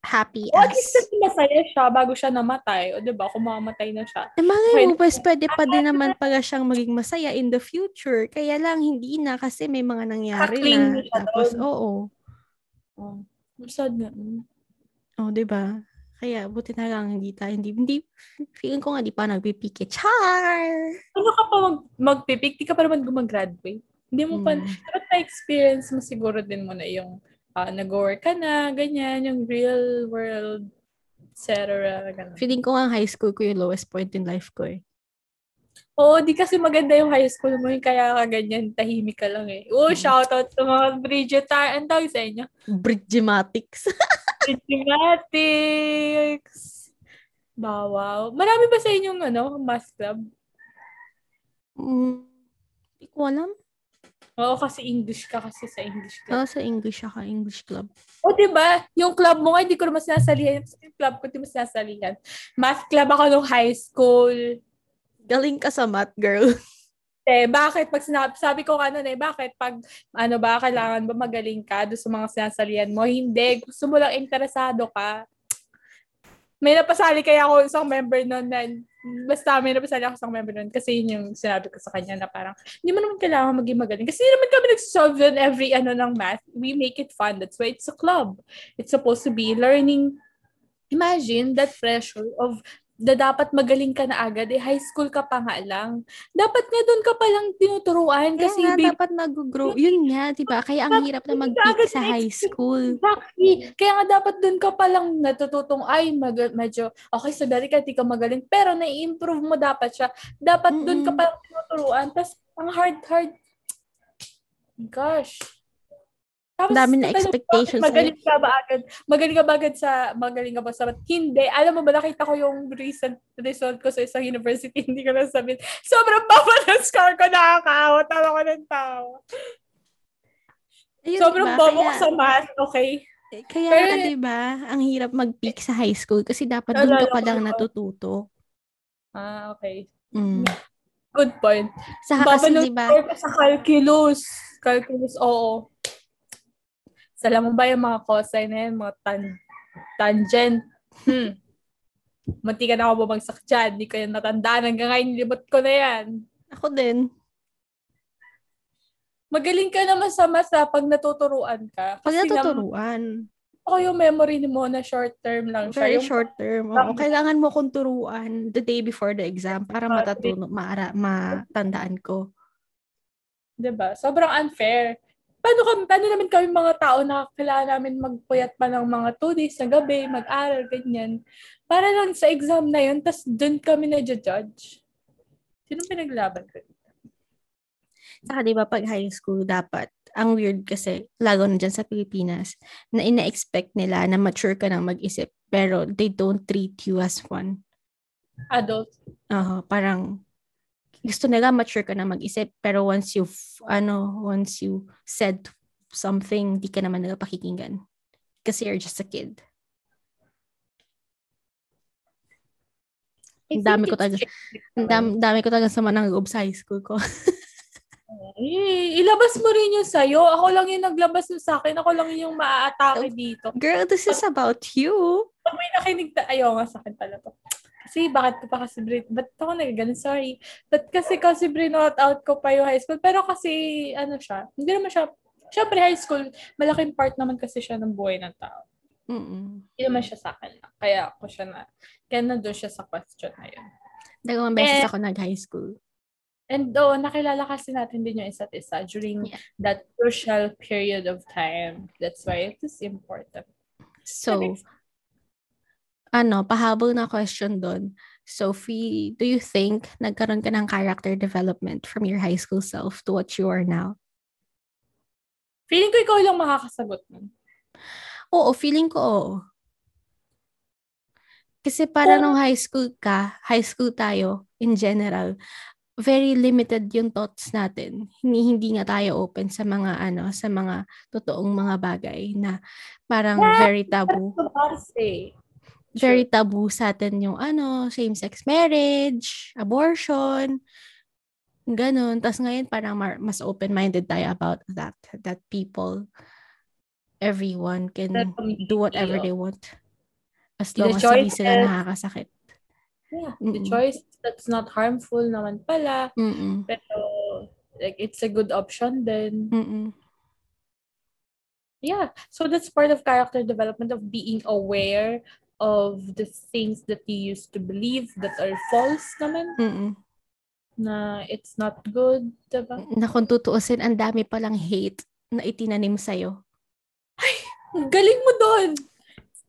[0.00, 0.76] happy O at as...
[0.76, 2.96] least kasi masaya siya bago siya namatay.
[2.96, 4.32] O diba, kung mamamatay na siya.
[4.36, 7.60] Eh, mga Pwede- mo, pues, pwede pa din naman pala siyang maging masaya in the
[7.60, 8.24] future.
[8.28, 11.02] Kaya lang, hindi na kasi may mga nangyari Kakling na.
[11.12, 12.08] Tapos, oo.
[12.98, 13.16] Oh.
[13.66, 14.10] Sad na.
[14.14, 14.42] mm.
[15.18, 15.82] Oh, 'di ba?
[16.18, 17.96] Kaya buti na lang hindi tayo hindi hindi
[18.58, 19.86] feeling ko nga di pa nagpipike.
[19.86, 20.42] Char.
[21.14, 22.58] Ano ka pa mag, magpipick?
[22.58, 23.78] Di ka pa naman gumagraduate.
[24.08, 24.66] Hindi mo pa, Mm.
[24.66, 27.22] dapat na-experience mo siguro din mo na yung
[27.54, 30.62] ah, nag-work ka na, ganyan, yung real world,
[31.34, 32.06] etc.
[32.38, 34.78] Feeling ko nga high school ko yung lowest point in life ko eh.
[35.98, 39.50] Oo, di kasi maganda yung high school mo, yung kaya ka ganyan, tahimik ka lang
[39.50, 39.66] eh.
[39.74, 39.98] Oo, Mm.
[39.98, 41.74] shoutout sa mga Bridgetar.
[41.74, 42.46] Ang tawag sa inyo?
[42.70, 43.82] Bridgematics.
[44.46, 46.54] Bridgematics.
[47.58, 48.30] Wow.
[48.30, 50.22] Marami ba sa inyong ano, math club?
[51.74, 52.22] mm,
[52.96, 53.50] di ko alam.
[54.38, 56.34] Oo, kasi English ka kasi sa English club.
[56.38, 57.90] Oo, sa English ako, English club.
[58.22, 58.86] O, di ba?
[58.94, 60.62] Yung club mo nga, hindi ko naman sinasalihan.
[60.78, 62.14] Yung club ko, hindi mo sinasalihan.
[62.54, 64.62] Math club ako nung high school.
[65.28, 66.56] Galing ka sa math, girl.
[67.28, 67.92] Eh, bakit?
[67.92, 69.52] Pag sinabi, sabi ko ano eh, bakit?
[69.60, 69.84] Pag,
[70.16, 73.04] ano ba, kailangan ba magaling ka doon sa mga sinasalihan mo?
[73.04, 73.60] Hindi.
[73.68, 75.28] Gusto mo lang interesado ka.
[76.56, 78.64] May napasali kaya ako isang member nun na,
[79.28, 82.32] basta may napasali ako isang member nun kasi yun yung sinabi ko sa kanya na
[82.32, 84.08] parang, hindi mo naman kailangan maging magaling.
[84.08, 86.40] Kasi hindi naman kami nagsisolve yun every ano ng math.
[86.56, 87.44] We make it fun.
[87.44, 88.40] That's why it's a club.
[88.80, 90.16] It's supposed to be learning.
[90.88, 92.64] Imagine that pressure of
[92.98, 96.02] na dapat magaling ka na agad, eh high school ka pa nga lang.
[96.34, 99.70] Dapat nga doon ka pa lang tinuturuan Kaya kasi nga, baby, dapat mag-grow.
[99.78, 100.58] Yun nga, di ba?
[100.58, 102.98] Kaya ang hirap na mag-peak sa high school.
[102.98, 103.70] Exactly.
[103.78, 107.86] Kaya nga dapat doon ka pa lang natututong, ay, mag- medyo, okay, so dati ka,
[107.86, 110.10] di ka magaling, pero nai-improve mo dapat siya.
[110.42, 111.18] Dapat doon ka Mm-mm.
[111.18, 112.06] pa lang tinuturuan.
[112.10, 113.32] Tapos, ang hard, hard.
[114.90, 115.57] Gosh.
[116.58, 118.82] Tapos, Dami na expectations Magaling ka ba agad?
[119.06, 121.46] Magaling ka ba agad sa, magaling ka ba sa, hindi.
[121.54, 125.30] Alam mo ba, nakita ko yung recent result ko sa isang university, hindi ko na
[125.30, 125.62] sabihin.
[125.86, 128.00] Sobrang baba ng score ko, nakakaawa.
[128.10, 129.16] Tawa ko ng tawa.
[131.06, 131.58] Ayun, Sobrang diba?
[131.62, 133.06] bobo ko sa math, okay?
[133.46, 137.06] Kaya Pero- nga, di ba, ang hirap mag-peak sa high school kasi dapat doon ka
[137.06, 137.46] pa lang yun.
[137.54, 138.34] natututo.
[139.14, 139.86] Ah, okay.
[140.10, 140.42] Mm.
[141.14, 141.70] Good point.
[142.02, 144.20] Saka kasi, Babalot di ba, ko sa calculus.
[144.58, 145.70] Calculus, oo.
[147.18, 149.38] Sa mo ba yung mga cosine na yan, mga tan-
[149.98, 150.62] tangent?
[151.02, 151.34] Hmm.
[152.46, 153.74] Munti ka na ako bumagsak dyan.
[153.74, 154.70] Hindi ko yan natandaan.
[154.70, 156.06] Hanggang ngayon, limot ko na yan.
[156.48, 157.10] ako din.
[159.28, 162.00] Magaling ka naman sa math ah, pag natuturuan ka.
[162.00, 163.28] Pag natuturuan,
[163.60, 165.84] ako yung memory mo na short term lang siya.
[165.84, 166.72] very short term.
[166.72, 166.96] Oo, Tama.
[166.96, 172.32] kailangan mo kong turuan the day before the exam para Ah, matatuno, maara, matandaan ko.
[173.60, 173.92] 'di ba?
[173.92, 174.96] Sobrang unfair.
[175.38, 179.38] Paano kami, paano naman kami mga tao na kailangan namin magpuyat pa ng mga 2
[179.38, 181.22] days na gabi, mag-aral, ganyan.
[181.70, 184.82] Para lang sa exam na yun, tas dun kami na-judge.
[185.68, 186.58] Sino pinaglaban ko?
[188.26, 192.58] Saka di ba pag high school dapat, ang weird kasi, lalo na dyan sa Pilipinas,
[192.90, 197.62] na ina-expect nila na mature ka na mag-isip, pero they don't treat you as one.
[198.50, 198.90] Adult.
[199.30, 200.22] Oo, parang
[201.04, 205.48] gusto nila mature ka na mag-isip, pero once you've, ano, once you said
[205.92, 207.80] something, di ka naman nila pakikinggan.
[208.44, 209.40] Kasi you're just a kid.
[213.48, 214.28] Ang dami ko talaga-
[214.76, 216.96] Ang dami, dami ko talaga sama ng loob sa high school ko.
[218.38, 220.22] Eh, ilabas mo rin yung sa'yo.
[220.22, 221.74] Ako lang yung naglabas yung sa akin.
[221.76, 223.50] Ako lang yung maaatake dito.
[223.58, 224.94] Girl, this is about you.
[225.42, 227.34] Pag may nakinig ta, ayaw nga sa akin pala to.
[227.88, 229.96] Kasi bakit ko pa kasi brin, ba't ako nagaganon?
[229.96, 230.36] Sorry.
[230.68, 233.00] But kasi kasi brinot out ko pa yung high school.
[233.00, 233.48] Pero kasi,
[233.96, 235.08] ano siya, hindi naman siya,
[235.48, 236.28] syempre high school,
[236.60, 238.68] malaking part naman kasi siya ng buhay ng tao.
[239.08, 239.64] Mm-mm.
[239.72, 240.60] Hindi naman siya sa akin.
[240.76, 241.64] Kaya ako siya na,
[242.12, 243.64] kaya nandun siya sa question na yun.
[244.20, 245.80] Dalawang beses Eh, ako nag-high school.
[246.48, 249.40] And though, nakilala kasi natin din yung isa't isa during Yeah.
[249.64, 251.88] that crucial period of time.
[251.96, 253.48] That's why it is important.
[254.04, 254.56] So,
[256.12, 257.92] ano, pahabol na question doon.
[258.28, 263.16] Sophie, do you think nagkaroon ka ng character development from your high school self to
[263.16, 263.96] what you are now?
[265.68, 267.32] Feeling ko ikaw lang makakasagot nun.
[268.32, 269.32] Oo, feeling ko oo.
[271.64, 272.22] Kasi para Oo.
[272.22, 275.36] nung high school ka, high school tayo, in general,
[275.98, 278.06] very limited yung thoughts natin.
[278.22, 282.62] Hindi, hindi nga tayo open sa mga ano, sa mga totoong mga bagay na
[283.10, 283.58] parang Yeah.
[283.58, 284.32] very taboo.
[284.38, 284.88] That's
[286.00, 290.62] Very taboo sa atin yung ano, same-sex marriage, abortion,
[291.68, 292.22] ganun.
[292.22, 294.96] Tapos ngayon parang mar- mas open-minded tayo about that.
[295.20, 296.08] That people,
[297.20, 298.32] everyone can
[298.64, 299.74] do whatever they want.
[300.58, 302.28] As The long as hindi sila nakakasakit.
[303.08, 303.70] Yeah, the Mm-mm.
[303.70, 306.12] choice that's not harmful naman pala.
[306.12, 306.68] Mm-mm.
[306.68, 306.96] Pero,
[307.80, 309.48] like, it's a good option then.
[309.48, 309.96] Mm-mm.
[311.80, 312.10] Yeah.
[312.28, 315.22] So that's part of character development of being aware
[315.58, 319.46] of the things that you used to believe that are false naman.
[319.58, 319.90] Mm-mm.
[320.78, 322.78] Na it's not good, diba?
[322.94, 325.02] Na kung tutuusin, ang dami palang hate
[325.34, 326.38] na itinanim sa'yo.
[327.74, 328.70] Ang Galing mo doon.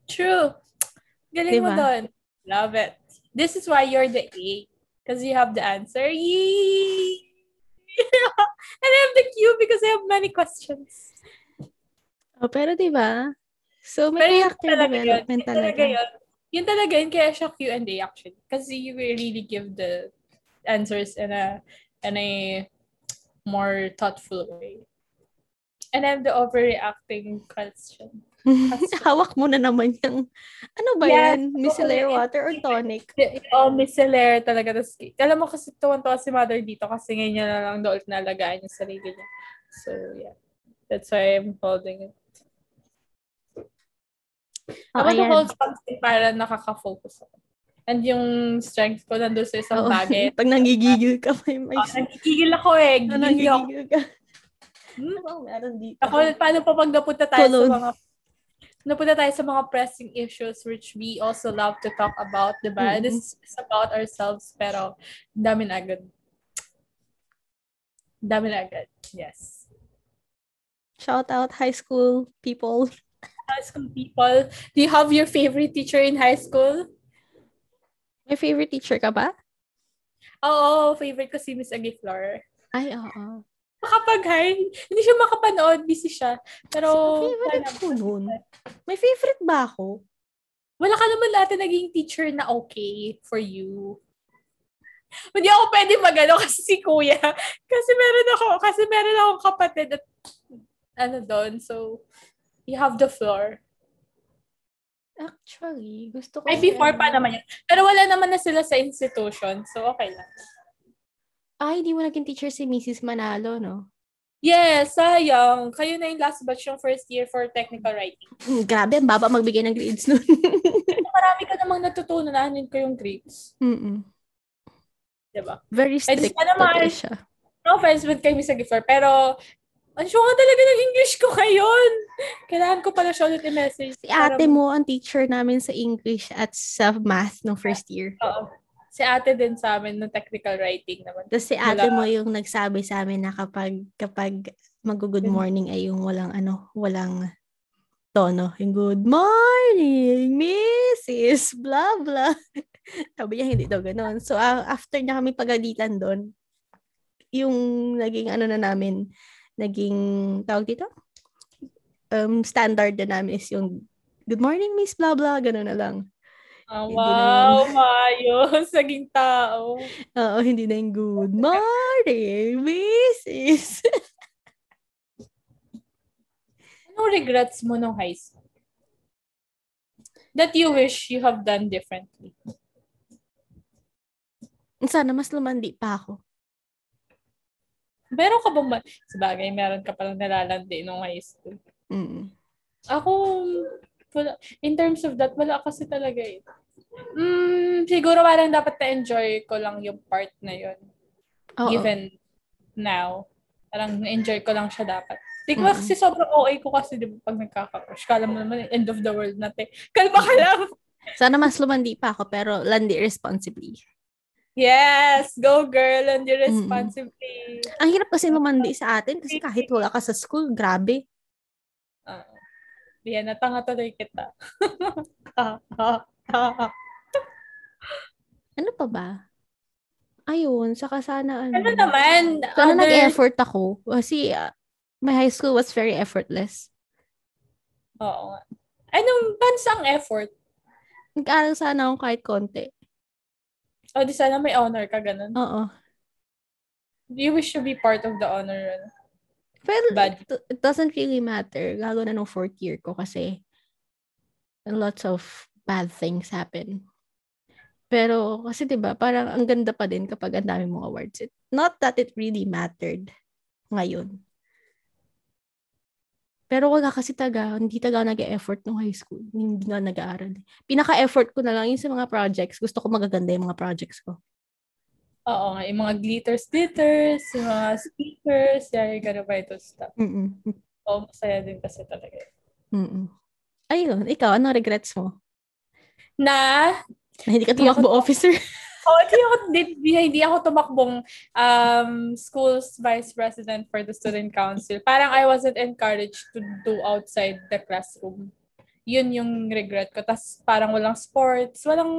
[0.10, 0.51] True.
[1.30, 1.78] Galing mo Diba?
[1.78, 2.03] doon.
[2.49, 2.97] Love it.
[3.32, 4.66] This is why you're the A.
[5.05, 6.10] Because you have the answer.
[6.10, 7.30] Yee!
[8.82, 11.14] and I have the Q because I have many questions.
[12.41, 13.30] Oh, pero di ba?
[13.90, 15.84] So, may Pero character talaga development Yun talaga talaga.
[15.90, 16.10] yun.
[16.54, 17.10] Yun talaga yun.
[17.10, 18.38] Kaya siya Q&A actually.
[18.46, 20.14] Kasi you really give the
[20.70, 21.66] answers in a
[22.06, 22.32] in a
[23.50, 24.86] more thoughtful way.
[25.90, 28.22] And I'm the overreacting question.
[29.04, 30.30] Hawak mo na naman yung,
[30.78, 31.40] ano ba Yes, yan?
[31.58, 32.14] Micellar okay.
[32.14, 33.10] water or tonic?
[33.50, 34.78] Oh, micellar talaga.
[34.80, 38.62] Tas, alam mo kasi tuwan-tuwa si mother dito kasi ngayon niya na lang doon nalagaan
[38.62, 39.28] yung sarili niya.
[39.82, 40.38] So, yeah.
[40.94, 42.18] That's why I'm holding it.
[44.95, 47.36] Oh, I want to hold something para nakaka-focus ako.
[47.89, 48.26] And yung
[48.61, 49.89] strength ko nandun sa isang Oo.
[49.89, 50.30] bagay.
[50.38, 51.74] Pag nangigigil ka, may may...
[51.74, 52.95] Oh, nagigigil ako eh.
[53.01, 53.24] Gigil ako.
[53.26, 53.99] nangigigil ka.
[54.99, 55.09] Hmm?
[55.09, 55.99] Ano bang meron dito?
[56.05, 57.65] Ako, paano pa pag napunta tayo Cologne.
[57.65, 57.89] sa mga
[58.89, 62.97] napunta tayo sa mga pressing issues which we also love to talk about, di ba?
[62.97, 63.03] Mm-mm.
[63.05, 64.95] This is about ourselves, pero
[65.36, 66.01] dami na agad.
[68.20, 68.88] Dami na agad.
[69.13, 69.67] Yes.
[70.99, 72.91] Shout out high school people.
[73.50, 74.38] High school people,
[74.74, 76.86] do you have your favorite teacher in high school?
[78.30, 79.34] May favorite teacher ka ba?
[80.45, 82.39] Oo, favorite ko si Miss Agiflor.
[82.70, 83.41] Ay, oo.
[83.80, 84.54] Kapag hi,
[84.91, 86.38] hindi siya makapanood, busy siya.
[86.70, 86.89] Pero,
[87.26, 88.24] favorite sana- ko nun.
[88.86, 90.06] May favorite ba ako?
[90.80, 94.00] wala ka naman natin naging teacher na okay for you.
[95.36, 97.20] Hindi ako pwede magano kasi si kuya.
[97.68, 100.04] Kasi meron ako, kasi meron akong kapatid at
[100.95, 101.60] ano doon.
[101.60, 102.00] So,
[102.70, 103.57] you have the floor.
[105.20, 107.43] Actually, gusto ko Ay, before pa naman yun.
[107.67, 109.67] Pero wala naman na sila sa institution.
[109.67, 110.30] So, okay lang.
[111.59, 113.03] Ay, di mo naging teacher si Mrs.
[113.03, 113.91] Manalo, no?
[114.39, 115.76] Yes, sayang.
[115.76, 118.32] Kayo na yung last batch yung first year for technical writing.
[118.47, 120.24] Hmm, grabe, ang baba magbigay ng grades nun.
[121.20, 123.59] Marami ka namang natutunan na anin ko yung grades.
[123.59, 123.99] Mm-mm.
[125.36, 125.59] Diba?
[125.67, 127.13] Very strict sana talaga ma- siya.
[127.67, 129.36] No offense with kay Miss Agiflor, pero
[130.00, 131.91] ang syunga talaga ng English ko ngayon.
[132.47, 134.00] Kailangan ko pala siya ulit i-message.
[134.00, 138.16] Si ate mo ang teacher namin sa English at sa math nung first year.
[138.24, 138.47] Oo.
[138.89, 141.28] Si ate din sa amin ng technical writing naman.
[141.28, 141.95] Tapos si ate Wala.
[142.00, 147.28] mo yung nagsabi sa amin na kapag kapag mag-good morning ay yung walang ano, walang
[148.16, 148.56] tono.
[148.56, 151.60] Yung good morning, Mrs.
[151.60, 152.34] Blah, blah.
[153.20, 154.24] Sabi niya, hindi daw ganun.
[154.24, 156.32] So, ah, after niya kami pagalitan doon,
[157.30, 157.54] yung
[158.02, 159.12] naging ano na namin,
[159.60, 159.97] naging,
[160.47, 160.88] tawag dito?
[162.10, 163.84] Um, standard na namin is yung,
[164.24, 166.07] good morning, Miss Blah, blah, ganun na lang.
[166.70, 168.70] Oh, wow, Mayos.
[168.78, 169.82] Naging tao.
[170.14, 173.82] Oo, hindi na yung good morning, Mrs.
[176.93, 178.45] Anong regrets mo nung high school?
[180.38, 182.38] That you wish you have done differently.
[184.86, 186.22] Sana mas lumandi pa ako.
[188.10, 191.57] Meron ka ma- sabagay, meron ka palang nalalandi nung high school.
[191.89, 192.34] Mm.
[192.89, 193.10] Ako,
[194.14, 196.41] wala, in terms of that, wala kasi talaga eh.
[197.14, 200.80] Mm, siguro parang dapat na-enjoy ko lang yung part na yun.
[201.60, 201.70] Oo.
[201.70, 202.14] Given
[202.74, 203.30] now.
[203.70, 205.22] Parang na-enjoy ko lang siya dapat.
[205.45, 205.70] Di ko Mm.
[205.70, 208.05] kasi sobrang OA ko kasi di ba pag nagkaka-crush.
[208.10, 209.70] Kala mo naman end of the world natin.
[209.93, 210.60] Kalma ka lang.
[211.18, 213.78] Sana mas lumandi pa ako, pero landi responsibly.
[214.60, 215.39] Yes!
[215.39, 216.12] Go girl!
[216.12, 217.64] And you responsibly.
[217.80, 221.07] Ang hirap kasi lumandi sa atin kasi kahit wala ka sa school, grabe.
[222.03, 222.28] Uh,
[223.07, 224.36] yan, natanga tuloy kita.
[228.60, 229.07] Ano pa ba?
[230.28, 231.55] Ayun, saka sana ano.
[231.55, 232.43] ano naman?
[232.53, 233.80] Sana other- nag-effort ako.
[233.88, 234.51] Kasi ah,
[234.99, 236.68] my high school was very effortless.
[238.03, 238.36] Oo.
[238.91, 240.30] Anong bansang effort?
[241.16, 242.68] Nag-aaral sana ako kahit konti.
[243.98, 245.34] O di sana may honor ka, ganun.
[245.34, 245.62] Oo.
[247.10, 248.78] Do you wish to be part of the honor?
[248.78, 248.88] ano?
[249.66, 250.22] Well, Bad.
[250.24, 251.76] it, it doesn't really matter.
[251.76, 253.42] Gago na nung fourth year ko kasi
[254.70, 255.26] lots of
[255.66, 256.86] bad things happen.
[257.90, 261.26] Pero kasi 'di ba, parang ang ganda pa din kapag ang dami mong awards.
[261.26, 263.10] It, not that it really mattered
[263.74, 264.22] ngayon.
[266.50, 269.22] Pero wala kasi taga, hindi taga nag-effort nung high school.
[269.30, 270.34] Hindi nga nag-aaral.
[270.66, 272.58] Pinaka-effort ko na lang yung sa mga projects.
[272.58, 274.18] Gusto ko magaganda yung mga projects ko.
[275.30, 279.93] Oo yung mga glitters, glitters, yung mga speakers, yeah, yung gano'n ba ito stuff.
[279.93, 280.41] Mm-mm.
[280.89, 282.18] Oo, masaya din kasi talaga.
[282.74, 283.06] Mm-mm.
[283.70, 285.22] Ayun, ikaw, ano regrets mo?
[286.18, 286.74] Na,
[287.26, 288.34] Na hindi ka tumakbo officer?
[288.88, 289.61] oh, hindi ako, hindi,
[289.91, 290.93] hindi ako tumakbong
[291.36, 294.80] um, school's vice president for the student council.
[294.86, 298.32] Parang I wasn't encouraged to do outside the classroom.
[298.88, 300.01] Yun yung regret ko.
[300.01, 301.91] Tapos parang walang sports, walang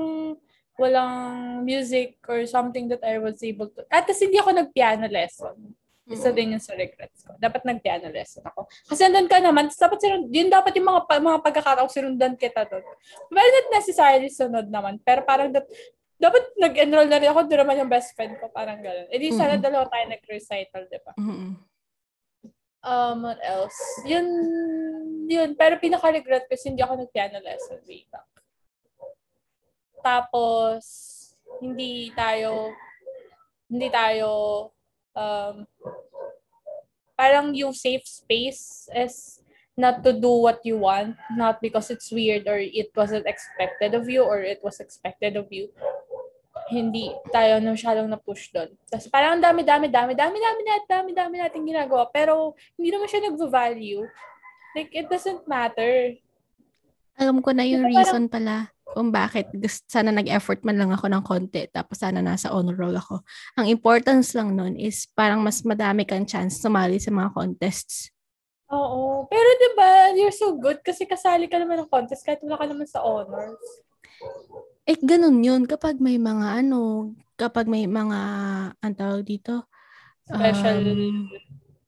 [0.80, 3.84] walang music or something that I was able to.
[3.92, 5.76] At tas hindi ako nag-piano lesson.
[6.10, 7.38] Isa din yun sa regrets ko.
[7.38, 8.66] Dapat nag-piano lesson ako.
[8.88, 12.82] Kasi andun ka naman, dapat sinund, yun dapat yung mga, mga pagkakataong sinundan kita doon.
[13.30, 15.70] Well, not necessarily sunod naman, pero parang dat,
[16.20, 19.08] dapat nag-enroll na rin ako, doon naman yung best friend ko, parang gano'n.
[19.08, 19.64] E di sana Mhm.
[19.64, 21.12] dalawa tayo nag-recital, di ba?
[21.16, 21.52] Mm-mm.
[22.80, 23.76] Um, what else?
[24.04, 24.28] Yun,
[25.28, 25.56] yun.
[25.56, 28.28] Pero pinaka-regret ko hindi ako nag-piano lesson way back.
[30.00, 30.84] Tapos,
[31.60, 32.72] hindi tayo,
[33.68, 34.28] hindi tayo,
[35.16, 35.64] um,
[37.16, 39.44] parang yung safe space is
[39.76, 44.08] not to do what you want, not because it's weird or it wasn't expected of
[44.08, 45.68] you or it was expected of you.
[46.70, 48.70] Hindi tayo na masyadong na-push doon.
[48.86, 52.06] Tapos parang ang dami, dami, dami, dami, dami, dami, dami, dami natin ginagawa.
[52.14, 54.06] Pero hindi naman siya nag-value.
[54.78, 56.14] Like, it doesn't matter.
[57.18, 58.56] Alam ko na yung Diba parang- reason pala
[58.90, 59.46] kung bakit
[59.86, 63.22] sana nag-effort man lang ako ng konti tapos sana nasa honor roll ako.
[63.54, 68.10] Ang importance lang nun is parang mas madami kang chance sumali sa mga contests.
[68.70, 69.26] Oo.
[69.30, 72.66] Pero 'di ba, you're so good kasi kasali ka naman ng contest kahit wala ka
[72.66, 73.62] naman sa honors.
[74.88, 75.62] Eh, ganun yun.
[75.68, 78.20] Kapag may mga ano, kapag may mga,
[78.76, 79.68] ang tawag dito,
[80.30, 81.26] Special Um,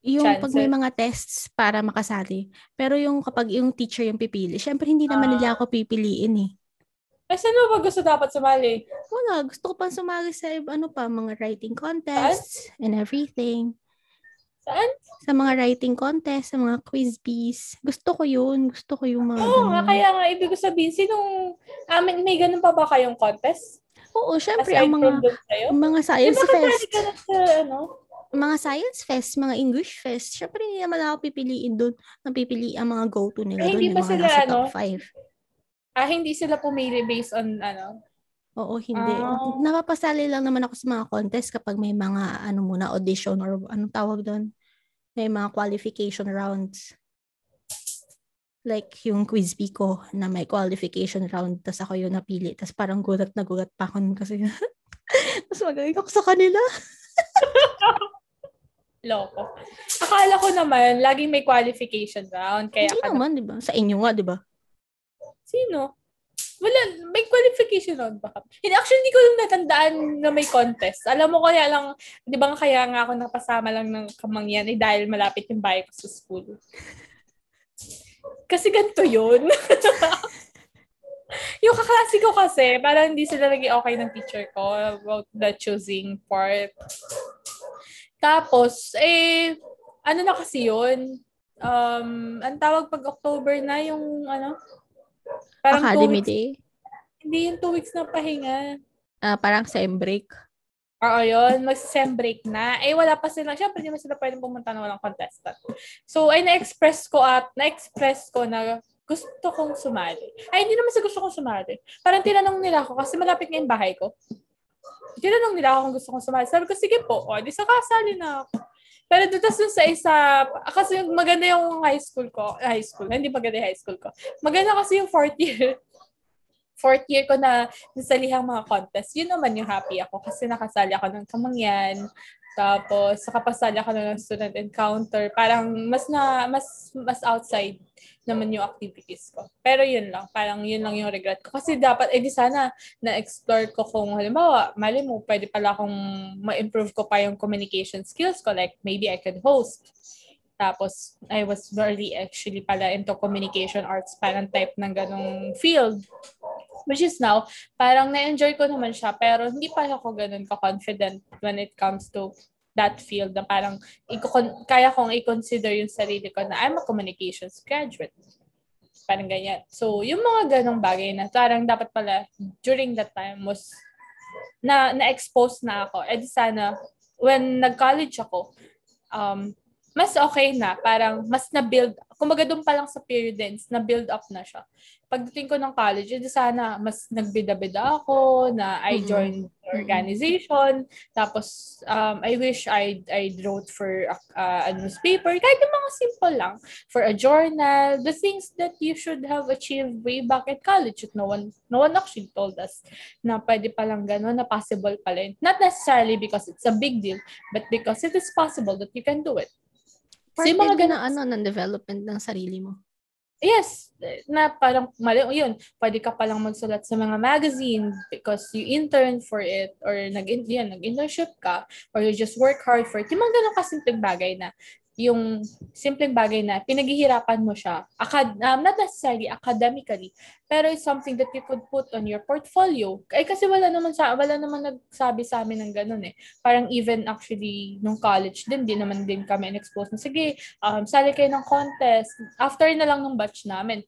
[0.03, 0.75] yung pag may chances.
[0.75, 2.51] mga tests para makasali.
[2.75, 5.33] Pero yung kapag yung teacher yung pipili, syempre hindi naman Ah.
[5.39, 6.51] nila ako pipiliin eh.
[7.31, 8.83] Eh, saan mo ba gusto dapat sumali?
[9.09, 13.79] Wala, gusto ko pang sumali sa ano pa, mga writing contests and everything.
[14.63, 14.91] Saan?
[15.23, 17.75] Sa mga writing contest, sa mga quiz bees.
[17.83, 18.71] Gusto ko yun.
[18.71, 21.55] Gusto ko yung mga Oo nga, kaya nga, ibig ko sabihin, sinong,
[21.87, 23.83] amin, may ganun pa ba kayong contest?
[24.15, 25.09] Oo, syempre, Aside ang mga,
[25.73, 26.85] mga science ba kasali fest.
[26.91, 27.79] ka na sa, ano?
[28.33, 30.29] Mga science fest, mga English fest.
[30.33, 31.95] Syempre, hindi naman ako pipiliin doon.
[32.23, 33.77] Napipili ang mga go-to nila Eh, doon.
[33.77, 34.51] hindi ba sila, ano?
[34.65, 35.03] top 5.
[35.93, 38.01] Ah, hindi sila pumili based on, ano?
[38.53, 39.15] Oo, hindi.
[39.17, 39.57] Ah.
[39.65, 43.93] Napapasali lang naman ako sa mga contest kapag may mga ano muna audition or anong
[43.93, 44.53] tawag doon.
[45.17, 46.93] May mga qualification rounds.
[48.63, 52.53] Like yung quiz ko na may qualification round tas ako yung napili.
[52.53, 54.45] Tas parang gulat na gulat pa ako kasi
[55.49, 56.61] mas magaling ako sa kanila.
[59.03, 59.59] Loko.
[59.99, 62.71] Akala ko naman, laging may qualification round.
[62.71, 63.59] Kaya Hindi ka naman, di ba?
[63.59, 64.39] Sa inyo nga, di ba?
[65.43, 66.02] Sino?
[66.63, 68.31] Wala, may qualification round ba?
[68.63, 71.11] Hindi, actually, hindi ko yung natandaan na may contest.
[71.11, 75.11] Alam mo, kaya lang, di ba kaya nga ako napasama lang ng kamangyan eh, dahil
[75.11, 76.47] malapit yung bahay ko sa school.
[78.47, 79.51] Kasi ganito yun.
[81.67, 86.15] yung kaklase ko kasi, parang hindi sila naging okay ng teacher ko about the choosing
[86.31, 86.71] part.
[88.23, 89.59] Tapos, eh,
[90.07, 91.19] ano na kasi yun?
[91.59, 94.55] Um, ang tawag pag October na yung ano?
[95.63, 96.47] Parang two Academy weeks, Day.
[97.23, 98.83] hindi yung two weeks na pahinga.
[99.23, 100.27] Ah, parang sem break.
[101.03, 101.67] Oo, yun.
[101.67, 102.79] Mag-sem break na.
[102.83, 103.59] Eh, wala pa sila.
[103.59, 105.59] Siyempre, hindi mo sila pwedeng pumunta na walang contestant.
[106.07, 110.23] So, ay na-express ko at na-express ko na gusto kong sumali.
[110.55, 111.75] Ay, hindi naman sa gusto kong sumali.
[112.07, 114.15] Parang tinanong nila ako kasi malapit nga yung bahay ko.
[115.19, 116.47] Tinanong nila ako kung gusto kong sumali.
[116.47, 117.27] Sabi ko, sige po.
[117.27, 118.63] O, di sa kasali na ako.
[119.13, 120.15] Pero dito sa isa,
[120.73, 124.09] kasi maganda yung high school ko, high school, hindi maganda yung high school ko.
[124.41, 125.77] Maganda kasi yung fourth year
[126.83, 131.13] fourth year ko na nasalihang mga contest, yun naman yung happy ako kasi nakasali ako
[131.13, 132.09] ng kamangyan,
[132.53, 137.81] tapos nakapasali ako ng student encounter, parang mas na mas mas outside
[138.23, 139.47] naman yung activities ko.
[139.63, 141.59] Pero yun lang, parang yun lang yung regret ko.
[141.59, 142.71] Kasi dapat, eh di sana
[143.03, 145.97] na-explore ko kung halimbawa, mali mo, pwede pala akong
[146.39, 148.55] ma-improve ko pa yung communication skills ko.
[148.55, 149.91] Like, maybe I could host
[150.63, 156.07] tapos, I was very actually pala into communication arts, parang type ng ganong field.
[156.87, 161.59] Which is now, parang na-enjoy ko naman siya, pero hindi pa ako ganun ka-confident when
[161.59, 162.31] it comes to
[162.79, 163.77] that field na parang
[164.71, 168.15] kaya kong i-consider yung sarili ko na I'm a communications graduate.
[169.05, 169.67] Parang ganyan.
[169.67, 172.25] So, yung mga ganong bagay na parang dapat pala
[172.63, 173.67] during that time was
[174.63, 176.07] na na-expose na ako.
[176.07, 176.79] Eh sana,
[177.19, 178.55] when nag-college ako,
[179.11, 179.55] um,
[179.93, 180.77] mas okay na.
[180.81, 181.97] Parang mas na-build.
[182.17, 184.65] Kumbaga doon pa lang sa period ends, na-build up na siya.
[185.13, 189.77] Pagdating ko ng college, edi sana mas nagbida-bida ako, na I joined mm-hmm.
[189.77, 190.89] organization.
[191.13, 195.37] Tapos, um, I wish I I wrote for a, uh, a newspaper.
[195.37, 196.55] Kahit yung mga simple lang.
[196.89, 198.01] For a journal.
[198.01, 201.05] The things that you should have achieved way back at college.
[201.13, 202.81] No one, no one actually told us
[203.21, 205.37] na pwede palang gano'n, na possible pala.
[205.45, 207.21] Not necessarily because it's a big deal,
[207.53, 209.53] but because it is possible that you can do it.
[210.43, 212.79] So, mga ganun, ano, ng development ng sarili mo.
[213.43, 213.91] Yes,
[214.31, 219.43] na parang mali, yun, pwede ka palang magsulat sa mga magazine because you intern for
[219.43, 223.11] it or nag, yan, nag-internship ka or you just work hard for it.
[223.11, 224.55] Yung mga ganun kasimpleng bagay na
[225.01, 225.41] yung
[225.73, 230.13] simpleng bagay na pinaghihirapan mo siya, acad- um, not necessarily academically,
[230.45, 233.01] pero it's something that you could put on your portfolio.
[233.09, 236.13] Ay kasi wala naman sa wala naman nagsabi sa amin ng ganun eh.
[236.45, 241.17] Parang even actually nung college din, din naman din kami in-expose na sige, um, sali
[241.17, 242.13] kayo ng contest.
[242.37, 243.81] After na lang ng batch namin,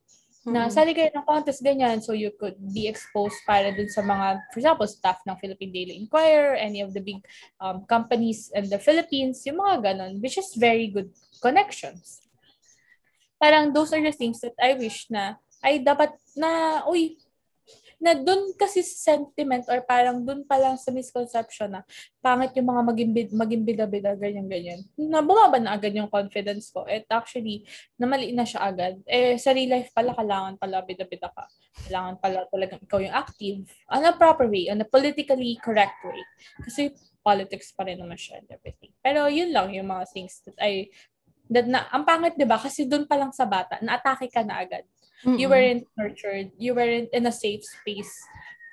[0.44, 2.04] na sali kayo ng contest ganyan.
[2.04, 5.94] So you could be exposed para dun sa mga for example staff ng Philippine Daily
[5.96, 7.24] Inquirer any of the big
[7.64, 11.08] um, companies in the Philippines yung mga ganon which is very good
[11.40, 12.20] connections.
[13.40, 17.16] Parang those are the things that I wish na ay dapat na uy
[18.02, 21.82] na doon kasi sentiment or parang doon pa lang sa misconception na
[22.22, 24.80] pangit yung mga maging, maging bida-bida, ganyan-ganyan.
[24.96, 26.86] Na bumaba na agad yung confidence ko.
[26.88, 27.66] At actually,
[27.98, 28.98] namali na siya agad.
[29.04, 31.44] Eh, sa real life pala, kailangan pala bida-bida ka.
[31.86, 33.58] Kailangan pala talagang ikaw yung active
[33.90, 36.22] on a proper way, on a politically correct way.
[36.62, 38.92] Kasi politics pa rin naman siya and everything.
[39.00, 40.92] Pero yun lang yung mga things that I
[41.48, 44.60] that na, ang pangit 'di ba kasi doon pa lang sa bata, na-atake ka na
[44.60, 44.84] agad.
[45.24, 45.40] Mm-mm.
[45.40, 46.52] You weren't nurtured.
[46.60, 48.12] You weren't in a safe space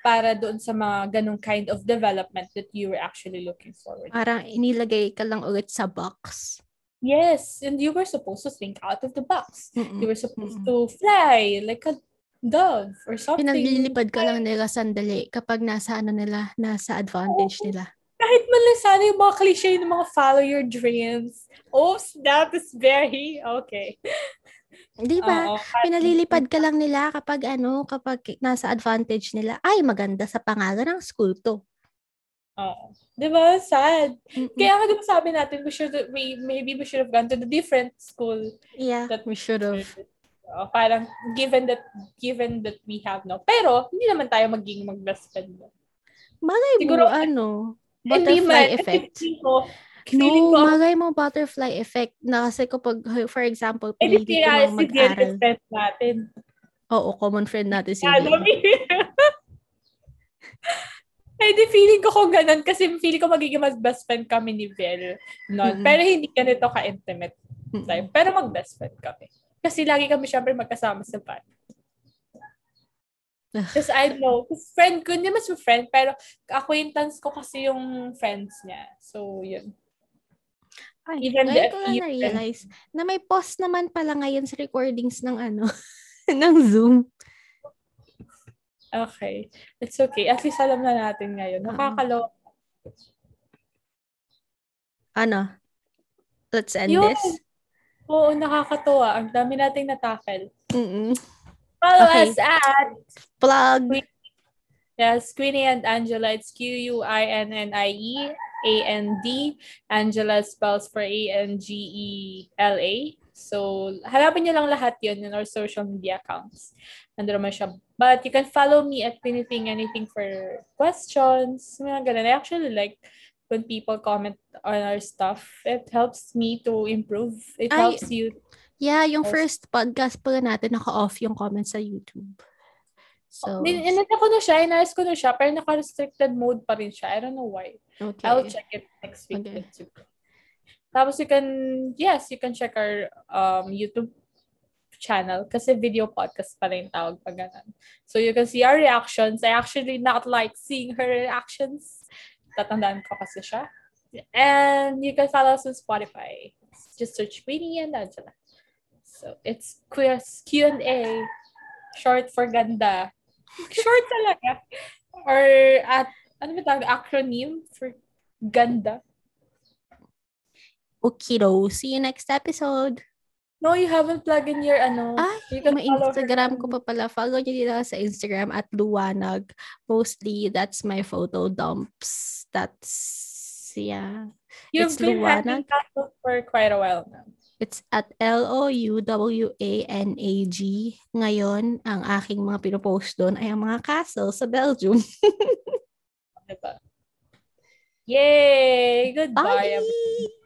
[0.02, 4.10] para doon sa mga ganong kind of development that you were actually looking forward.
[4.10, 6.58] Parang inilagay ka lang ulit sa box.
[7.02, 9.74] Yes, and you were supposed to think out of the box.
[9.74, 9.98] Mm-mm.
[9.98, 10.90] You were supposed Mm-mm.
[10.90, 11.98] to fly like a
[12.42, 13.46] dove or something.
[13.46, 17.66] Pinaglilipad ka lang nila sandali kapag nasa ano nila, nasa advantage oh.
[17.70, 17.90] nila.
[18.22, 21.50] Kahit man lang sana yung mga cliche ng mga follow your dreams.
[21.74, 23.98] Oh, that is very okay.
[24.96, 25.56] Di ba?
[25.84, 29.60] Pinalilipad ka lang nila kapag ano, kapag nasa advantage nila.
[29.60, 31.60] Ay, maganda sa pangalan ng school to.
[32.60, 32.86] Oo.
[33.12, 33.56] Di ba?
[33.60, 34.16] Sad.
[34.32, 34.56] Mm-hmm.
[34.56, 37.48] Kaya nga diba sabi natin, we should, we, maybe we should have gone to the
[37.48, 38.40] different school.
[38.76, 39.84] Yeah, that we should have.
[40.52, 41.80] Uh, parang given that
[42.20, 43.40] given that we have no.
[43.40, 45.56] Pero, hindi naman tayo maging mag-best friend.
[46.44, 47.46] Malay Siguro, mo, ano,
[48.04, 49.16] butterfly man, effect.
[49.40, 49.64] Ko,
[50.18, 55.38] No, ko, magay mo butterfly effect na kasi kapag, for example, pinili ko nang mag-aral.
[55.38, 56.14] friend natin.
[56.92, 58.20] Oo, common friend natin si Ay,
[61.58, 65.16] di feeling ko kung ganun kasi feeling ko magiging mas best friend kami ni Vel
[65.48, 65.80] noon.
[65.80, 65.86] Mm-hmm.
[65.86, 67.36] Pero hindi ganito ka-intimate.
[67.72, 68.12] Mm-hmm.
[68.12, 69.26] Pero mag-best friend kami.
[69.62, 71.46] Kasi lagi kami syempre magkasama sa band.
[73.52, 76.16] Because I know, friend ko, hindi mas friend, pero
[76.48, 78.88] acquaintance ko kasi yung friends niya.
[78.96, 79.76] So, yun.
[81.02, 82.62] Ay, Even ngayon ko na realize
[82.94, 85.66] na may post naman pala ngayon sa recordings ng ano,
[86.30, 86.96] ng Zoom.
[88.92, 89.48] Okay.
[89.80, 90.28] It's okay.
[90.28, 91.64] At least alam na natin ngayon.
[91.64, 92.28] Nakakalo.
[95.16, 95.48] Ano?
[96.52, 97.08] Let's end Yun.
[97.08, 97.24] this?
[98.06, 99.16] Oo, nakakatuwa.
[99.16, 100.52] Ang dami nating natakal.
[100.70, 101.16] Mm-mm.
[101.82, 102.30] Follow okay.
[102.30, 102.88] us at
[103.42, 103.90] plug
[105.00, 106.36] Yes, Queenie and Angela.
[106.36, 109.58] It's Q-U-I-N-N-I-E A-N-D.
[109.90, 112.94] Angela spells for A-N-G-E-L-A.
[113.32, 116.76] So, hanapin niyo lang lahat yun in our social media accounts.
[117.18, 117.74] Nandun naman siya.
[117.98, 120.24] But you can follow me at anything, anything for
[120.76, 121.80] questions.
[121.80, 122.28] Mga ganun.
[122.28, 123.00] I actually like
[123.48, 125.44] when people comment on our stuff.
[125.64, 127.36] It helps me to improve.
[127.58, 128.32] It Ay, helps you.
[128.80, 132.40] Yeah, yung first podcast pala natin, naka-off yung comments sa YouTube.
[133.32, 137.16] So, Inita ko na siya, inayos ko na siya, pero naka-restricted mode pa rin siya.
[137.16, 137.80] I don't know why.
[137.96, 138.28] okay.
[138.28, 139.40] I'll check it next week.
[139.40, 139.64] Okay.
[139.64, 139.96] Next week.
[140.92, 141.46] Tapos you can,
[141.96, 144.12] yes, you can check our um, YouTube
[145.00, 147.72] channel kasi video podcast pa rin tawag pag ganun.
[148.04, 149.40] So you can see our reactions.
[149.40, 152.04] I actually not like seeing her reactions.
[152.52, 153.72] Tatandaan ko kasi siya.
[154.36, 156.52] And you can follow us on Spotify.
[157.00, 158.36] Just search Queenie and Angela.
[159.00, 161.24] So it's quiz Q&A.
[161.96, 163.08] Short for ganda.
[163.82, 164.50] Short talaga.
[165.24, 165.42] Or
[165.84, 166.08] at,
[166.40, 166.84] ano ba tawag?
[166.88, 167.92] Acronym for
[168.42, 169.00] ganda.
[171.02, 171.70] Okido.
[171.70, 173.02] See you next episode.
[173.62, 175.14] No, you haven't plugged in your ano.
[175.14, 177.06] Ay, you may Instagram ko pa pala.
[177.06, 179.54] Follow nyo dito sa Instagram at Luwanag.
[179.86, 182.42] Mostly, that's my photo dumps.
[182.50, 184.34] That's, yeah.
[184.74, 185.70] You've It's been having Luwanag.
[185.70, 187.26] that book for quite a while now.
[187.62, 188.98] It's at L-O-U-W-A-N-A-G.
[191.14, 194.98] Ngayon, ang aking mga pinopost doon ay ang mga castle sa Belgium.
[196.50, 196.82] Diba?
[198.10, 199.14] Yay!
[199.14, 200.41] Goodbye, Bye!